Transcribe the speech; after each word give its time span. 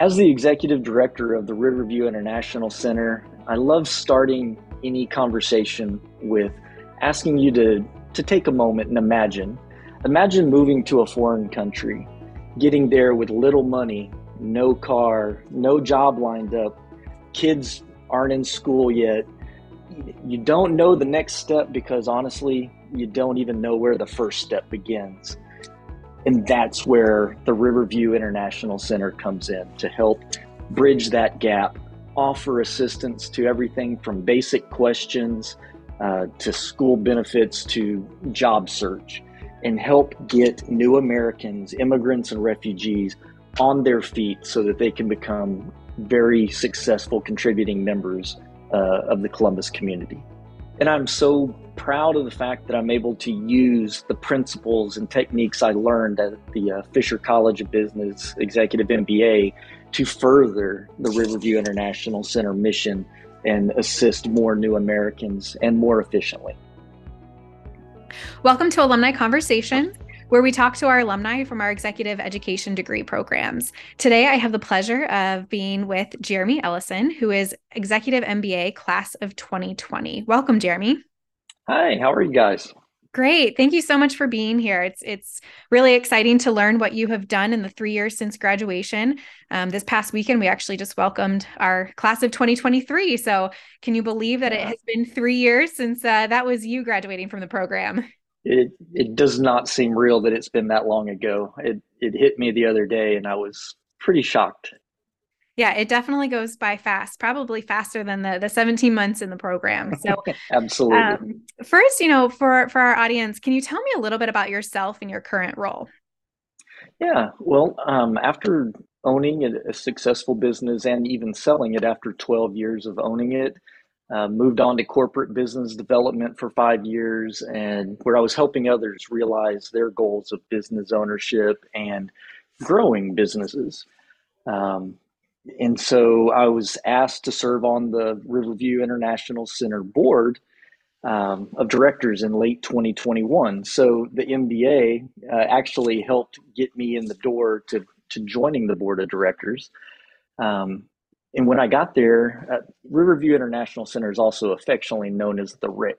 As 0.00 0.16
the 0.16 0.28
executive 0.28 0.82
director 0.82 1.34
of 1.34 1.46
the 1.46 1.54
Riverview 1.54 2.08
International 2.08 2.68
Center, 2.68 3.24
I 3.46 3.54
love 3.54 3.86
starting 3.86 4.60
any 4.82 5.06
conversation 5.06 6.00
with 6.20 6.52
asking 7.00 7.38
you 7.38 7.52
to, 7.52 7.84
to 8.14 8.22
take 8.24 8.48
a 8.48 8.50
moment 8.50 8.88
and 8.88 8.98
imagine. 8.98 9.56
Imagine 10.04 10.50
moving 10.50 10.82
to 10.84 11.02
a 11.02 11.06
foreign 11.06 11.48
country, 11.48 12.08
getting 12.58 12.90
there 12.90 13.14
with 13.14 13.30
little 13.30 13.62
money, 13.62 14.10
no 14.40 14.74
car, 14.74 15.44
no 15.50 15.78
job 15.78 16.18
lined 16.18 16.54
up, 16.54 16.76
kids 17.32 17.84
aren't 18.10 18.32
in 18.32 18.42
school 18.42 18.90
yet. 18.90 19.24
You 20.26 20.38
don't 20.38 20.74
know 20.74 20.96
the 20.96 21.04
next 21.04 21.34
step 21.34 21.70
because 21.70 22.08
honestly, 22.08 22.68
you 22.92 23.06
don't 23.06 23.38
even 23.38 23.60
know 23.60 23.76
where 23.76 23.96
the 23.96 24.06
first 24.06 24.40
step 24.40 24.68
begins. 24.70 25.36
And 26.26 26.46
that's 26.46 26.86
where 26.86 27.36
the 27.44 27.52
Riverview 27.52 28.14
International 28.14 28.78
Center 28.78 29.10
comes 29.10 29.50
in 29.50 29.68
to 29.76 29.88
help 29.88 30.22
bridge 30.70 31.10
that 31.10 31.38
gap, 31.38 31.78
offer 32.16 32.60
assistance 32.60 33.28
to 33.30 33.46
everything 33.46 33.98
from 33.98 34.22
basic 34.22 34.70
questions 34.70 35.56
uh, 36.00 36.26
to 36.38 36.52
school 36.52 36.96
benefits 36.96 37.64
to 37.64 38.08
job 38.32 38.70
search, 38.70 39.22
and 39.64 39.78
help 39.78 40.14
get 40.26 40.68
new 40.70 40.96
Americans, 40.96 41.74
immigrants, 41.74 42.32
and 42.32 42.42
refugees 42.42 43.16
on 43.60 43.84
their 43.84 44.02
feet 44.02 44.38
so 44.42 44.62
that 44.62 44.78
they 44.78 44.90
can 44.90 45.08
become 45.08 45.72
very 45.98 46.48
successful 46.48 47.20
contributing 47.20 47.84
members 47.84 48.38
uh, 48.72 49.02
of 49.08 49.22
the 49.22 49.28
Columbus 49.28 49.70
community. 49.70 50.22
And 50.80 50.88
I'm 50.88 51.06
so 51.06 51.54
proud 51.76 52.16
of 52.16 52.24
the 52.24 52.32
fact 52.32 52.66
that 52.66 52.74
I'm 52.74 52.90
able 52.90 53.14
to 53.16 53.30
use 53.30 54.04
the 54.08 54.14
principles 54.14 54.96
and 54.96 55.08
techniques 55.08 55.62
I 55.62 55.70
learned 55.70 56.18
at 56.18 56.34
the 56.52 56.72
uh, 56.72 56.82
Fisher 56.92 57.16
College 57.16 57.60
of 57.60 57.70
Business 57.70 58.34
Executive 58.38 58.88
MBA 58.88 59.52
to 59.92 60.04
further 60.04 60.88
the 60.98 61.10
Riverview 61.10 61.58
International 61.58 62.24
Center 62.24 62.52
mission 62.52 63.06
and 63.44 63.70
assist 63.72 64.28
more 64.28 64.56
new 64.56 64.74
Americans 64.74 65.56
and 65.62 65.78
more 65.78 66.00
efficiently. 66.00 66.56
Welcome 68.42 68.70
to 68.70 68.84
Alumni 68.84 69.12
Conversations 69.12 69.96
where 70.28 70.42
we 70.42 70.50
talk 70.50 70.76
to 70.76 70.86
our 70.86 71.00
alumni 71.00 71.44
from 71.44 71.60
our 71.60 71.70
executive 71.70 72.20
education 72.20 72.74
degree 72.74 73.02
programs. 73.02 73.72
Today, 73.98 74.26
I 74.26 74.34
have 74.34 74.52
the 74.52 74.58
pleasure 74.58 75.04
of 75.06 75.48
being 75.48 75.86
with 75.86 76.08
Jeremy 76.20 76.62
Ellison, 76.62 77.10
who 77.10 77.30
is 77.30 77.54
Executive 77.72 78.24
MBA 78.24 78.74
class 78.74 79.14
of 79.16 79.36
2020. 79.36 80.24
Welcome, 80.26 80.60
Jeremy. 80.60 80.98
Hi, 81.68 81.98
how 82.00 82.12
are 82.12 82.22
you 82.22 82.32
guys? 82.32 82.72
Great. 83.12 83.56
Thank 83.56 83.72
you 83.72 83.80
so 83.80 83.96
much 83.96 84.16
for 84.16 84.26
being 84.26 84.58
here. 84.58 84.82
It's 84.82 85.00
it's 85.06 85.40
really 85.70 85.94
exciting 85.94 86.38
to 86.38 86.50
learn 86.50 86.80
what 86.80 86.94
you 86.94 87.06
have 87.06 87.28
done 87.28 87.52
in 87.52 87.62
the 87.62 87.68
three 87.68 87.92
years 87.92 88.18
since 88.18 88.36
graduation. 88.36 89.20
Um, 89.52 89.70
this 89.70 89.84
past 89.84 90.12
weekend, 90.12 90.40
we 90.40 90.48
actually 90.48 90.78
just 90.78 90.96
welcomed 90.96 91.46
our 91.58 91.92
class 91.94 92.24
of 92.24 92.32
2023. 92.32 93.16
So, 93.18 93.50
can 93.82 93.94
you 93.94 94.02
believe 94.02 94.40
that 94.40 94.52
it 94.52 94.62
has 94.62 94.78
been 94.84 95.06
three 95.06 95.36
years 95.36 95.76
since 95.76 96.04
uh, 96.04 96.26
that 96.26 96.44
was 96.44 96.66
you 96.66 96.82
graduating 96.82 97.28
from 97.28 97.38
the 97.38 97.46
program? 97.46 98.04
It 98.44 98.72
it 98.92 99.14
does 99.14 99.40
not 99.40 99.68
seem 99.68 99.96
real 99.96 100.20
that 100.22 100.32
it's 100.32 100.48
been 100.48 100.68
that 100.68 100.86
long 100.86 101.08
ago. 101.08 101.54
It 101.58 101.82
it 102.00 102.14
hit 102.14 102.38
me 102.38 102.52
the 102.52 102.66
other 102.66 102.86
day, 102.86 103.16
and 103.16 103.26
I 103.26 103.34
was 103.34 103.76
pretty 104.00 104.22
shocked. 104.22 104.74
Yeah, 105.56 105.74
it 105.74 105.88
definitely 105.88 106.26
goes 106.26 106.56
by 106.56 106.76
fast, 106.76 107.20
probably 107.20 107.60
faster 107.60 108.02
than 108.02 108.22
the 108.22 108.38
the 108.40 108.48
17 108.48 108.92
months 108.92 109.22
in 109.22 109.30
the 109.30 109.36
program. 109.36 109.94
So 110.04 110.22
absolutely. 110.52 110.98
Um, 110.98 111.42
first, 111.64 112.00
you 112.00 112.08
know, 112.08 112.28
for 112.28 112.68
for 112.68 112.80
our 112.80 112.96
audience, 112.96 113.38
can 113.38 113.52
you 113.52 113.60
tell 113.60 113.80
me 113.82 113.92
a 113.96 114.00
little 114.00 114.18
bit 114.18 114.28
about 114.28 114.50
yourself 114.50 114.98
and 115.00 115.10
your 115.10 115.20
current 115.20 115.56
role? 115.56 115.88
Yeah, 117.00 117.30
well, 117.38 117.76
um, 117.86 118.18
after 118.18 118.72
owning 119.04 119.44
a, 119.44 119.70
a 119.70 119.72
successful 119.72 120.34
business 120.34 120.86
and 120.86 121.06
even 121.06 121.32
selling 121.34 121.74
it 121.74 121.84
after 121.84 122.12
12 122.12 122.56
years 122.56 122.86
of 122.86 122.98
owning 122.98 123.32
it, 123.32 123.54
uh, 124.10 124.28
moved 124.28 124.60
on 124.60 124.76
to 124.76 124.84
corporate 124.84 125.32
business 125.34 125.74
development 125.74 126.38
for 126.38 126.50
five 126.50 126.84
years, 126.84 127.42
and 127.42 127.96
where 128.02 128.16
I 128.16 128.20
was 128.20 128.34
helping 128.34 128.68
others 128.68 129.06
realize 129.10 129.70
their 129.70 129.90
goals 129.90 130.32
of 130.32 130.46
business 130.50 130.92
ownership 130.92 131.64
and 131.74 132.10
growing 132.62 133.14
businesses. 133.14 133.86
Um, 134.46 134.96
and 135.58 135.78
so 135.78 136.30
I 136.30 136.46
was 136.46 136.78
asked 136.84 137.24
to 137.24 137.32
serve 137.32 137.64
on 137.64 137.90
the 137.90 138.20
Riverview 138.26 138.82
International 138.82 139.46
Center 139.46 139.82
board 139.82 140.38
um, 141.02 141.48
of 141.56 141.68
directors 141.68 142.22
in 142.22 142.32
late 142.32 142.62
2021. 142.62 143.64
So 143.64 144.08
the 144.12 144.24
MBA 144.24 145.08
uh, 145.30 145.36
actually 145.36 146.00
helped 146.00 146.38
get 146.56 146.74
me 146.76 146.96
in 146.96 147.06
the 147.06 147.14
door 147.14 147.62
to, 147.68 147.84
to 148.10 148.20
joining 148.20 148.66
the 148.66 148.76
board 148.76 149.00
of 149.00 149.10
directors. 149.10 149.70
Um, 150.38 150.84
and 151.34 151.46
when 151.46 151.58
I 151.58 151.66
got 151.66 151.94
there, 151.94 152.46
uh, 152.50 152.66
Riverview 152.88 153.34
International 153.34 153.86
Center 153.86 154.10
is 154.10 154.18
also 154.18 154.52
affectionately 154.52 155.10
known 155.10 155.40
as 155.40 155.54
the 155.54 155.68
RIC. 155.68 155.98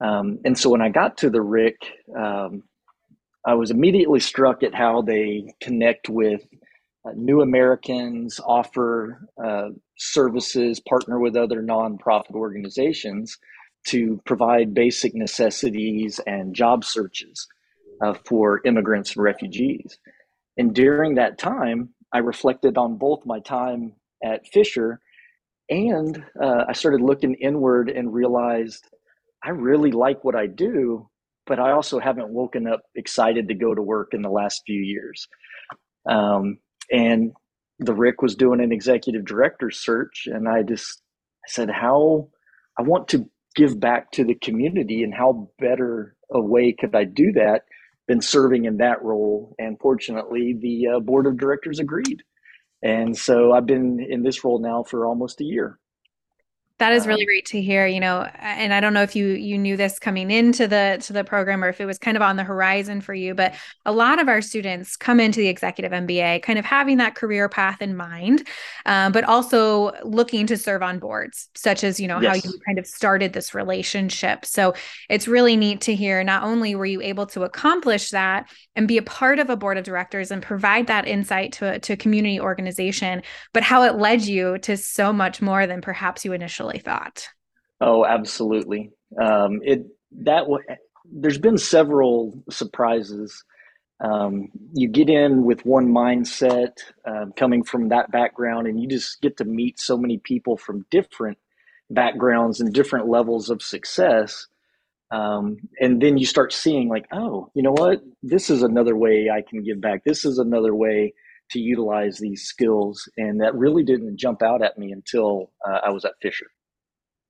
Um, 0.00 0.40
and 0.44 0.58
so 0.58 0.68
when 0.70 0.82
I 0.82 0.90
got 0.90 1.16
to 1.18 1.30
the 1.30 1.40
RIC, 1.40 1.76
um, 2.16 2.64
I 3.46 3.54
was 3.54 3.70
immediately 3.70 4.20
struck 4.20 4.62
at 4.62 4.74
how 4.74 5.02
they 5.02 5.54
connect 5.60 6.08
with 6.08 6.42
uh, 7.04 7.12
new 7.16 7.40
Americans, 7.40 8.40
offer 8.44 9.26
uh, 9.42 9.70
services, 9.96 10.80
partner 10.80 11.18
with 11.18 11.34
other 11.34 11.62
nonprofit 11.62 12.34
organizations 12.34 13.38
to 13.86 14.20
provide 14.24 14.74
basic 14.74 15.14
necessities 15.14 16.20
and 16.26 16.54
job 16.54 16.84
searches 16.84 17.48
uh, 18.00 18.14
for 18.26 18.60
immigrants 18.64 19.16
and 19.16 19.24
refugees. 19.24 19.98
And 20.56 20.74
during 20.74 21.14
that 21.14 21.38
time, 21.38 21.90
I 22.12 22.18
reflected 22.18 22.76
on 22.76 22.96
both 22.96 23.24
my 23.24 23.40
time 23.40 23.94
at 24.22 24.46
Fisher. 24.52 25.00
And 25.68 26.22
uh, 26.40 26.64
I 26.68 26.72
started 26.72 27.00
looking 27.00 27.34
inward 27.34 27.90
and 27.90 28.12
realized 28.12 28.84
I 29.44 29.50
really 29.50 29.92
like 29.92 30.24
what 30.24 30.36
I 30.36 30.46
do, 30.46 31.08
but 31.46 31.58
I 31.58 31.72
also 31.72 31.98
haven't 31.98 32.28
woken 32.28 32.66
up 32.66 32.82
excited 32.94 33.48
to 33.48 33.54
go 33.54 33.74
to 33.74 33.82
work 33.82 34.10
in 34.12 34.22
the 34.22 34.30
last 34.30 34.62
few 34.66 34.80
years. 34.80 35.26
Um, 36.08 36.58
and 36.90 37.32
the 37.78 37.94
RIC 37.94 38.22
was 38.22 38.36
doing 38.36 38.60
an 38.60 38.72
executive 38.72 39.24
director 39.24 39.70
search, 39.70 40.26
and 40.26 40.48
I 40.48 40.62
just 40.62 41.02
said, 41.48 41.70
How 41.70 42.28
I 42.78 42.82
want 42.82 43.08
to 43.08 43.28
give 43.56 43.80
back 43.80 44.12
to 44.12 44.24
the 44.24 44.34
community, 44.34 45.02
and 45.02 45.14
how 45.14 45.50
better 45.58 46.16
a 46.30 46.40
way 46.40 46.72
could 46.72 46.94
I 46.94 47.04
do 47.04 47.32
that 47.32 47.62
than 48.08 48.20
serving 48.20 48.64
in 48.64 48.78
that 48.78 49.02
role? 49.02 49.54
And 49.58 49.78
fortunately, 49.80 50.56
the 50.60 50.96
uh, 50.96 51.00
board 51.00 51.26
of 51.26 51.38
directors 51.38 51.78
agreed. 51.78 52.22
And 52.82 53.16
so 53.16 53.52
I've 53.52 53.66
been 53.66 54.00
in 54.00 54.22
this 54.22 54.44
role 54.44 54.58
now 54.58 54.82
for 54.82 55.06
almost 55.06 55.40
a 55.40 55.44
year. 55.44 55.78
That 56.82 56.94
is 56.94 57.06
really 57.06 57.22
um, 57.22 57.26
great 57.26 57.46
to 57.46 57.62
hear, 57.62 57.86
you 57.86 58.00
know, 58.00 58.28
and 58.40 58.74
I 58.74 58.80
don't 58.80 58.92
know 58.92 59.04
if 59.04 59.14
you 59.14 59.28
you 59.28 59.56
knew 59.56 59.76
this 59.76 60.00
coming 60.00 60.32
into 60.32 60.66
the 60.66 60.98
to 61.02 61.12
the 61.12 61.22
program 61.22 61.62
or 61.62 61.68
if 61.68 61.80
it 61.80 61.86
was 61.86 61.96
kind 61.96 62.16
of 62.16 62.24
on 62.24 62.34
the 62.34 62.42
horizon 62.42 63.00
for 63.00 63.14
you, 63.14 63.36
but 63.36 63.54
a 63.86 63.92
lot 63.92 64.20
of 64.20 64.26
our 64.26 64.42
students 64.42 64.96
come 64.96 65.20
into 65.20 65.38
the 65.38 65.46
executive 65.46 65.92
MBA 65.92 66.42
kind 66.42 66.58
of 66.58 66.64
having 66.64 66.96
that 66.96 67.14
career 67.14 67.48
path 67.48 67.82
in 67.82 67.96
mind, 67.96 68.48
um, 68.84 69.12
but 69.12 69.22
also 69.22 69.92
looking 70.02 70.44
to 70.48 70.56
serve 70.56 70.82
on 70.82 70.98
boards, 70.98 71.50
such 71.54 71.84
as 71.84 72.00
you 72.00 72.08
know 72.08 72.18
yes. 72.18 72.42
how 72.42 72.50
you 72.50 72.58
kind 72.66 72.80
of 72.80 72.86
started 72.88 73.32
this 73.32 73.54
relationship. 73.54 74.44
So 74.44 74.74
it's 75.08 75.28
really 75.28 75.56
neat 75.56 75.82
to 75.82 75.94
hear. 75.94 76.24
Not 76.24 76.42
only 76.42 76.74
were 76.74 76.84
you 76.84 77.00
able 77.00 77.26
to 77.26 77.44
accomplish 77.44 78.10
that 78.10 78.50
and 78.74 78.88
be 78.88 78.98
a 78.98 79.02
part 79.02 79.38
of 79.38 79.50
a 79.50 79.56
board 79.56 79.78
of 79.78 79.84
directors 79.84 80.32
and 80.32 80.42
provide 80.42 80.88
that 80.88 81.06
insight 81.06 81.52
to 81.52 81.74
a, 81.74 81.78
to 81.78 81.92
a 81.92 81.96
community 81.96 82.40
organization, 82.40 83.22
but 83.52 83.62
how 83.62 83.84
it 83.84 83.94
led 83.98 84.22
you 84.22 84.58
to 84.58 84.76
so 84.76 85.12
much 85.12 85.40
more 85.40 85.68
than 85.68 85.80
perhaps 85.80 86.24
you 86.24 86.32
initially 86.32 86.71
initially 86.72 86.82
thought. 86.82 87.28
Oh, 87.80 88.04
absolutely. 88.04 88.90
Um, 89.20 89.60
it 89.62 89.86
that 90.24 90.44
there's 91.04 91.38
been 91.38 91.58
several 91.58 92.42
surprises. 92.50 93.44
Um, 94.00 94.48
you 94.72 94.88
get 94.88 95.08
in 95.08 95.44
with 95.44 95.64
one 95.64 95.88
mindset, 95.88 96.78
uh, 97.06 97.26
coming 97.36 97.62
from 97.62 97.88
that 97.88 98.10
background, 98.10 98.66
and 98.66 98.80
you 98.80 98.88
just 98.88 99.20
get 99.20 99.36
to 99.36 99.44
meet 99.44 99.78
so 99.78 99.96
many 99.96 100.18
people 100.18 100.56
from 100.56 100.86
different 100.90 101.38
backgrounds 101.88 102.60
and 102.60 102.72
different 102.72 103.08
levels 103.08 103.48
of 103.48 103.62
success. 103.62 104.46
Um, 105.12 105.58
and 105.78 106.00
then 106.00 106.16
you 106.16 106.26
start 106.26 106.52
seeing, 106.52 106.88
like, 106.88 107.06
oh, 107.12 107.50
you 107.54 107.62
know 107.62 107.72
what? 107.72 108.00
This 108.22 108.50
is 108.50 108.62
another 108.62 108.96
way 108.96 109.28
I 109.30 109.42
can 109.48 109.62
give 109.62 109.80
back. 109.80 110.04
This 110.04 110.24
is 110.24 110.38
another 110.38 110.74
way 110.74 111.12
to 111.50 111.60
utilize 111.60 112.18
these 112.18 112.42
skills. 112.44 113.08
And 113.16 113.40
that 113.40 113.54
really 113.54 113.84
didn't 113.84 114.16
jump 114.16 114.42
out 114.42 114.62
at 114.62 114.78
me 114.78 114.90
until 114.90 115.52
uh, 115.66 115.80
I 115.84 115.90
was 115.90 116.04
at 116.04 116.14
Fisher. 116.22 116.46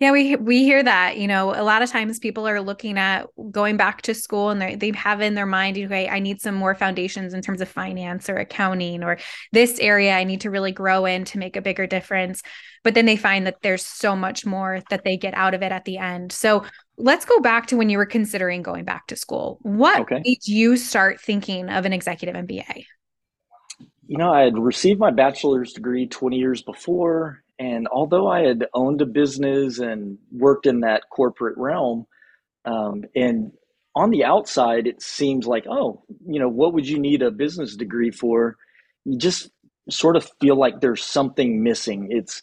Yeah, 0.01 0.11
we 0.11 0.35
we 0.35 0.65
hear 0.65 0.83
that. 0.83 1.17
You 1.17 1.29
know, 1.29 1.55
a 1.55 1.63
lot 1.63 1.83
of 1.83 1.91
times 1.91 2.19
people 2.19 2.49
are 2.49 2.61
looking 2.61 2.99
at 2.99 3.29
going 3.53 3.77
back 3.77 4.03
to 4.03 4.15
school 4.15 4.51
and 4.51 4.61
they 4.61 4.75
they 4.75 4.91
have 4.97 5.21
in 5.21 5.35
their 5.35 5.47
mind, 5.47 5.79
okay, 5.79 6.09
I 6.09 6.19
need 6.19 6.41
some 6.41 6.57
more 6.57 6.75
foundations 6.75 7.35
in 7.35 7.41
terms 7.41 7.61
of 7.61 7.69
finance 7.69 8.29
or 8.29 8.37
accounting 8.37 9.05
or 9.05 9.19
this 9.53 9.79
area 9.79 10.17
I 10.17 10.25
need 10.25 10.41
to 10.41 10.51
really 10.51 10.73
grow 10.73 11.05
in 11.05 11.25
to 11.27 11.39
make 11.39 11.57
a 11.57 11.63
bigger 11.63 11.87
difference. 11.87 12.43
But 12.83 12.95
then 12.95 13.07
they 13.07 13.15
find 13.15 13.47
that 13.47 13.63
there's 13.63 13.87
so 13.87 14.17
much 14.17 14.45
more 14.45 14.81
that 14.91 15.05
they 15.05 15.17
get 15.17 15.35
out 15.35 15.55
of 15.55 15.63
it 15.63 15.71
at 15.71 15.85
the 15.85 15.99
end. 15.99 16.33
So 16.33 16.65
let's 16.97 17.25
go 17.25 17.39
back 17.39 17.69
to 17.69 17.77
when 17.77 17.89
you 17.89 17.99
were 17.99 18.07
considering 18.07 18.63
going 18.63 18.85
back 18.85 19.07
to 19.07 19.17
school. 19.17 19.61
What 19.63 20.01
okay. 20.01 20.21
made 20.25 20.45
you 20.47 20.77
start 20.77 21.21
thinking 21.21 21.69
of 21.69 21.85
an 21.87 21.93
executive 21.93 22.35
MBA? 22.35 22.87
you 24.07 24.19
know, 24.19 24.33
I 24.33 24.43
had 24.43 24.59
received 24.59 25.01
my 25.01 25.11
bachelor's 25.11 25.73
degree 25.73 26.07
20 26.07 26.37
years 26.37 26.61
before. 26.63 27.42
And 27.63 27.87
although 27.87 28.27
I 28.27 28.41
had 28.41 28.67
owned 28.75 29.01
a 29.03 29.07
business 29.07 29.79
and 29.79 30.19
worked 30.33 30.67
in 30.67 30.81
that 30.81 31.05
corporate 31.11 31.57
realm, 31.57 32.09
um, 32.65 33.05
and 33.15 33.53
on 33.95 34.11
the 34.11 34.25
outside, 34.25 34.89
it 34.89 35.01
seems 35.01 35.47
like, 35.47 35.65
oh, 35.71 36.03
you 36.27 36.41
know, 36.41 36.49
what 36.49 36.73
would 36.75 36.89
you 36.89 36.99
need 36.99 37.23
a 37.23 37.31
business 37.31 37.77
degree 37.77 38.11
for? 38.11 38.57
You 39.05 39.17
just 39.17 39.49
sort 39.89 40.17
of 40.17 40.29
feel 40.41 40.57
like 40.57 40.81
there's 40.81 41.05
something 41.05 41.63
missing. 41.63 42.09
It's, 42.11 42.43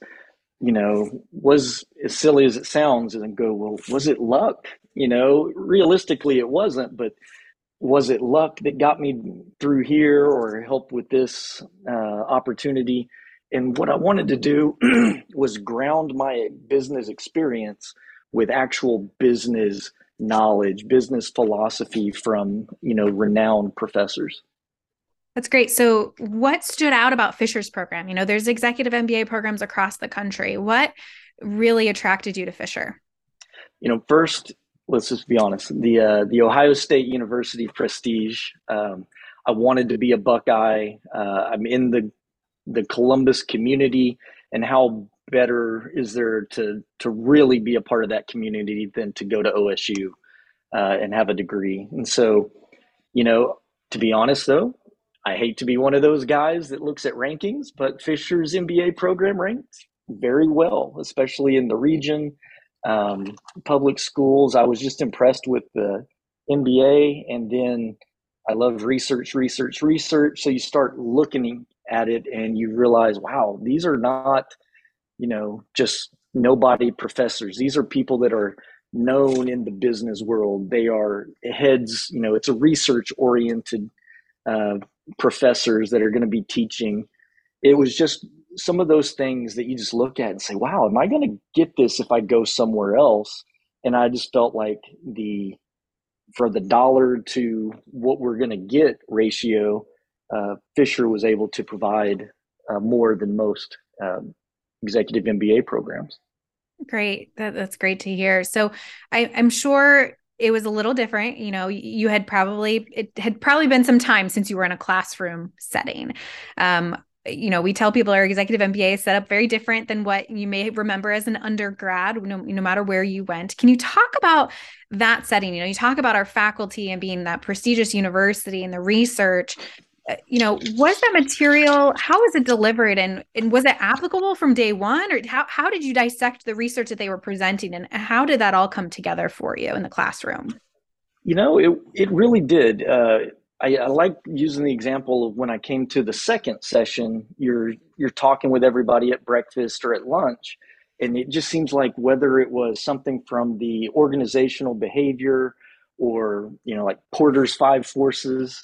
you 0.62 0.72
know, 0.72 1.10
was 1.34 1.84
as 2.06 2.18
silly 2.18 2.46
as 2.46 2.56
it 2.56 2.66
sounds, 2.66 3.14
and 3.14 3.36
go, 3.36 3.54
well, 3.54 3.78
was 3.90 4.08
it 4.08 4.22
luck? 4.22 4.68
You 4.94 5.10
know, 5.10 5.52
realistically, 5.54 6.40
it 6.40 6.48
wasn't, 6.48 6.96
but 6.96 7.12
was 7.82 8.10
it 8.10 8.22
luck 8.22 8.60
that 8.62 8.78
got 8.78 9.02
me 9.02 9.22
through 9.60 9.84
here 9.84 10.26
or 10.26 10.62
helped 10.62 10.94
with 10.94 11.10
this 11.10 11.62
uh, 11.90 12.22
opportunity? 12.38 13.10
And 13.52 13.78
what 13.78 13.90
I 13.90 13.96
wanted 13.96 14.28
to 14.30 14.38
do 14.38 14.78
was 15.34 15.58
ground 15.58 16.14
my 16.14 16.50
business 16.68 17.10
experience 17.10 17.94
with 18.32 18.50
actual 18.50 19.12
business 19.20 19.92
knowledge, 20.20 20.88
business 20.88 21.30
philosophy 21.30 22.12
from, 22.12 22.68
you 22.82 22.94
know, 22.94 23.08
renowned 23.08 23.76
professors. 23.76 24.42
That's 25.36 25.48
great. 25.48 25.72
So, 25.72 26.14
what 26.20 26.64
stood 26.64 26.92
out 26.92 27.14
about 27.14 27.36
Fisher's 27.36 27.70
program? 27.70 28.10
You 28.10 28.16
know, 28.16 28.26
there's 28.26 28.48
executive 28.48 28.94
MBA 28.94 29.28
programs 29.28 29.62
across 29.62 29.98
the 29.98 30.08
country. 30.08 30.58
What 30.58 30.94
really 31.42 31.88
attracted 31.88 32.36
you 32.36 32.46
to 32.46 32.52
Fisher? 32.52 33.02
You 33.80 33.90
know, 33.90 34.04
first, 34.08 34.54
let's 34.88 35.10
just 35.10 35.28
be 35.28 35.38
honest. 35.38 35.70
The 35.80 36.00
uh, 36.00 36.26
the 36.30 36.42
Ohio 36.42 36.74
State 36.74 37.06
University 37.06 37.68
prestige. 37.68 38.50
Um, 38.68 39.06
I 39.48 39.52
wanted 39.52 39.90
to 39.90 39.98
be 39.98 40.12
a 40.12 40.18
Buckeye. 40.18 40.96
Uh, 41.16 41.50
I'm 41.54 41.66
in 41.66 41.92
the 41.92 42.12
the 42.72 42.84
Columbus 42.84 43.44
community, 43.44 44.18
and 44.52 44.64
how 44.64 45.08
better 45.32 45.92
is 45.96 46.14
there 46.14 46.46
to 46.46 46.84
to 47.00 47.10
really 47.10 47.60
be 47.60 47.76
a 47.76 47.82
part 47.82 48.04
of 48.04 48.10
that 48.10 48.28
community 48.28 48.92
than 48.94 49.14
to 49.14 49.26
go 49.26 49.42
to 49.42 49.52
OSU 49.52 50.08
uh, 50.76 50.98
and 51.02 51.14
have 51.14 51.30
a 51.30 51.34
degree? 51.34 51.88
And 51.92 52.08
so, 52.08 52.52
you 53.14 53.24
know, 53.24 53.56
to 53.92 53.98
be 53.98 54.14
honest 54.14 54.46
though, 54.46 54.76
I 55.26 55.36
hate 55.36 55.58
to 55.58 55.66
be 55.66 55.78
one 55.78 55.94
of 55.94 56.02
those 56.02 56.26
guys 56.26 56.70
that 56.70 56.82
looks 56.82 57.06
at 57.06 57.14
rankings, 57.14 57.68
but 57.76 58.02
Fisher's 58.02 58.54
MBA 58.54 58.98
program 58.98 59.40
ranks 59.40 59.80
very 60.10 60.48
well, 60.48 60.96
especially 61.00 61.56
in 61.56 61.68
the 61.68 61.76
region. 61.76 62.36
Um, 62.88 63.36
public 63.66 64.00
schools, 64.00 64.56
I 64.56 64.64
was 64.64 64.80
just 64.80 65.02
impressed 65.02 65.44
with 65.46 65.64
the 65.76 66.06
MBA, 66.50 67.24
and 67.28 67.52
then 67.52 67.98
I 68.50 68.54
love 68.54 68.84
research, 68.84 69.36
research, 69.36 69.82
research. 69.82 70.42
So 70.42 70.50
you 70.50 70.60
start 70.60 70.98
looking 70.98 71.66
at 71.90 72.10
it, 72.10 72.26
and 72.32 72.58
you 72.58 72.76
realize, 72.76 73.20
wow, 73.20 73.60
these 73.64 73.86
are 73.86 73.98
not, 73.98 74.46
you 75.18 75.28
know, 75.28 75.64
just 75.76 76.10
nobody 76.34 76.92
professors. 76.92 77.58
These 77.58 77.78
are 77.78 77.84
people 77.84 78.20
that 78.20 78.34
are 78.34 78.56
known 78.94 79.50
in 79.50 79.66
the 79.66 79.72
business 79.72 80.22
world. 80.24 80.70
They 80.70 80.88
are 80.88 81.28
heads. 81.52 82.08
You 82.12 82.22
know, 82.22 82.36
it's 82.36 82.48
a 82.48 82.54
research 82.54 83.10
oriented 83.18 83.90
uh, 84.50 84.76
professors 85.18 85.90
that 85.92 86.02
are 86.02 86.12
going 86.12 86.22
to 86.22 86.28
be 86.28 86.44
teaching. 86.44 87.06
It 87.62 87.78
was 87.78 87.96
just 87.96 88.26
some 88.56 88.80
of 88.80 88.88
those 88.88 89.12
things 89.12 89.56
that 89.56 89.68
you 89.68 89.78
just 89.78 89.94
look 89.94 90.20
at 90.20 90.32
and 90.32 90.42
say, 90.42 90.56
wow, 90.56 90.88
am 90.88 90.98
I 90.98 91.08
going 91.08 91.30
to 91.30 91.40
get 91.54 91.74
this 91.78 92.00
if 92.00 92.12
I 92.12 92.20
go 92.20 92.44
somewhere 92.44 92.96
else? 92.96 93.44
And 93.84 93.96
I 93.96 94.10
just 94.10 94.34
felt 94.34 94.56
like 94.56 94.80
the, 95.06 95.56
for 96.36 96.50
the 96.50 96.60
dollar 96.60 97.18
to 97.30 97.74
what 97.86 98.20
we're 98.20 98.38
going 98.38 98.50
to 98.50 98.58
get 98.58 99.00
ratio, 99.08 99.86
uh, 100.34 100.56
Fisher 100.76 101.08
was 101.08 101.24
able 101.24 101.48
to 101.50 101.64
provide 101.64 102.30
uh, 102.70 102.80
more 102.80 103.16
than 103.16 103.36
most 103.36 103.78
um, 104.02 104.34
executive 104.84 105.26
MBA 105.26 105.66
programs. 105.66 106.20
Great. 106.88 107.36
That, 107.38 107.54
that's 107.54 107.78
great 107.78 108.02
to 108.02 108.16
hear. 108.16 108.44
So 108.44 108.72
I, 109.12 109.32
I'm 109.36 109.50
sure 109.50 110.14
it 110.38 110.52
was 110.52 110.66
a 110.66 110.70
little 110.70 110.94
different. 110.94 111.38
You 111.38 111.52
know, 111.52 111.68
you 111.68 112.08
had 112.08 112.26
probably, 112.26 112.88
it 112.92 113.12
had 113.18 113.42
probably 113.42 113.68
been 113.68 113.84
some 113.84 114.00
time 114.00 114.30
since 114.30 114.50
you 114.50 114.56
were 114.56 114.64
in 114.64 114.72
a 114.72 114.78
classroom 114.78 115.52
setting. 115.60 116.14
Um, 116.58 116.96
you 117.26 117.50
know, 117.50 117.62
we 117.62 117.74
tell 117.74 117.92
people 117.92 118.14
our 118.14 118.24
executive 118.24 118.66
MBA 118.72 118.94
is 118.94 119.04
set 119.04 119.18
up 119.18 119.28
very 119.28 119.46
different 119.46 119.90
than 119.90 120.06
what 120.06 120.30
you 120.30 120.48
may 120.48 120.70
remember 120.70 121.12
as 121.12 121.28
an 121.28 121.36
undergrad, 121.36 122.22
no, 122.24 122.38
no 122.38 122.62
matter 122.62 122.82
where 122.82 123.04
you 123.04 123.26
went. 123.26 123.58
Can 123.58 123.68
you 123.68 123.76
talk 123.76 124.10
about 124.18 124.52
that 124.92 125.26
setting? 125.26 125.54
You 125.54 125.60
know, 125.60 125.66
you 125.66 125.74
talk 125.74 125.98
about 125.98 126.16
our 126.16 126.26
faculty 126.26 126.92
and 126.92 127.02
being 127.02 127.26
that 127.26 127.42
prestigious 127.42 127.94
university 127.94 128.64
and 128.64 128.74
the 128.74 128.80
research 128.80 129.58
you 130.28 130.40
know 130.40 130.60
was 130.76 131.00
that 131.02 131.12
material 131.14 131.94
how 131.98 132.20
was 132.20 132.36
it 132.36 132.46
delivered 132.46 132.98
and 132.98 133.24
and 133.36 133.52
was 133.52 133.66
it 133.66 133.76
applicable 133.80 134.36
from 134.36 134.54
day 134.54 134.74
one? 134.74 135.12
Or 135.12 135.20
how, 135.28 135.46
how 135.48 135.70
did 135.70 135.84
you 135.84 135.94
dissect 135.94 136.46
the 136.46 136.56
research 136.56 136.90
that 136.90 136.98
they 136.98 137.10
were 137.10 137.18
presenting 137.18 137.74
and 137.74 137.88
how 137.92 138.26
did 138.26 138.40
that 138.42 138.54
all 138.54 138.68
come 138.68 138.90
together 138.90 139.30
for 139.30 139.58
you 139.58 139.74
in 139.74 139.84
the 139.84 139.90
classroom? 139.90 140.60
You 141.24 141.36
know 141.36 141.58
it, 141.58 141.70
it 141.94 142.12
really 142.12 142.42
did. 142.42 142.88
Uh, 142.88 143.20
I, 143.62 143.76
I 143.76 143.88
like 143.88 144.16
using 144.26 144.64
the 144.64 144.72
example 144.72 145.28
of 145.28 145.36
when 145.36 145.50
i 145.50 145.58
came 145.58 145.86
to 145.88 146.02
the 146.02 146.14
second 146.14 146.62
session 146.62 147.26
you're 147.38 147.74
you're 147.98 148.10
talking 148.10 148.52
with 148.52 148.64
everybody 148.64 149.12
at 149.12 149.26
breakfast 149.26 149.84
or 149.84 149.94
at 149.94 150.08
lunch 150.08 150.58
and 151.02 151.18
it 151.18 151.30
just 151.30 151.50
seems 151.50 151.74
like 151.74 151.94
whether 151.96 152.40
it 152.40 152.50
was 152.50 152.82
something 152.82 153.22
from 153.28 153.58
the 153.58 153.90
organizational 153.90 154.74
behavior 154.74 155.56
or 155.98 156.52
you 156.64 156.76
know 156.76 156.86
like 156.86 157.00
porter's 157.12 157.54
five 157.56 157.86
forces 157.86 158.64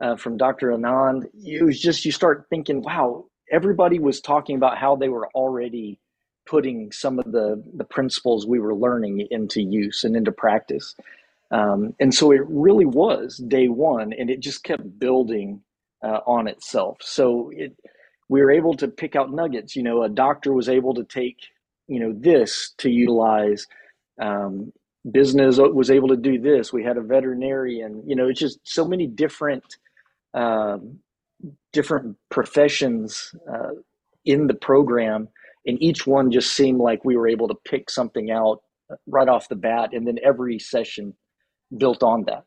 uh, 0.00 0.16
from 0.16 0.36
Dr. 0.36 0.70
Anand, 0.70 1.24
it 1.34 1.64
was 1.64 1.80
just 1.80 2.04
you 2.04 2.12
start 2.12 2.46
thinking, 2.50 2.82
wow, 2.82 3.26
everybody 3.50 3.98
was 3.98 4.20
talking 4.20 4.56
about 4.56 4.78
how 4.78 4.96
they 4.96 5.08
were 5.08 5.28
already 5.34 5.98
putting 6.46 6.92
some 6.92 7.18
of 7.18 7.32
the 7.32 7.62
the 7.76 7.84
principles 7.84 8.46
we 8.46 8.60
were 8.60 8.74
learning 8.74 9.26
into 9.30 9.62
use 9.62 10.04
and 10.04 10.16
into 10.16 10.32
practice. 10.32 10.94
Um, 11.50 11.94
and 12.00 12.14
so 12.14 12.32
it 12.32 12.42
really 12.48 12.86
was 12.86 13.38
day 13.48 13.68
one, 13.68 14.12
and 14.12 14.30
it 14.30 14.40
just 14.40 14.64
kept 14.64 14.98
building 14.98 15.62
uh, 16.04 16.20
on 16.26 16.48
itself. 16.48 16.98
So 17.00 17.50
it 17.54 17.76
we 18.28 18.42
were 18.42 18.50
able 18.50 18.74
to 18.76 18.88
pick 18.88 19.16
out 19.16 19.32
nuggets. 19.32 19.76
You 19.76 19.82
know, 19.84 20.02
a 20.02 20.08
doctor 20.08 20.52
was 20.52 20.68
able 20.68 20.94
to 20.94 21.04
take 21.04 21.38
you 21.88 22.00
know 22.00 22.14
this 22.14 22.74
to 22.78 22.90
utilize. 22.90 23.66
Um, 24.20 24.72
business 25.10 25.58
was 25.58 25.90
able 25.90 26.08
to 26.08 26.16
do 26.16 26.38
this. 26.40 26.72
We 26.72 26.84
had 26.84 26.96
a 26.98 27.02
veterinarian. 27.02 28.02
You 28.06 28.16
know, 28.16 28.28
it's 28.28 28.40
just 28.40 28.60
so 28.64 28.86
many 28.86 29.06
different 29.06 29.64
um, 30.36 31.00
different 31.72 32.16
professions 32.30 33.34
uh, 33.52 33.70
in 34.24 34.46
the 34.46 34.54
program, 34.54 35.28
and 35.66 35.82
each 35.82 36.06
one 36.06 36.30
just 36.30 36.52
seemed 36.52 36.78
like 36.78 37.04
we 37.04 37.16
were 37.16 37.26
able 37.26 37.48
to 37.48 37.56
pick 37.64 37.90
something 37.90 38.30
out 38.30 38.62
right 39.08 39.28
off 39.28 39.48
the 39.48 39.56
bat, 39.56 39.90
and 39.92 40.06
then 40.06 40.18
every 40.22 40.58
session 40.58 41.14
built 41.76 42.02
on 42.02 42.24
that. 42.24 42.44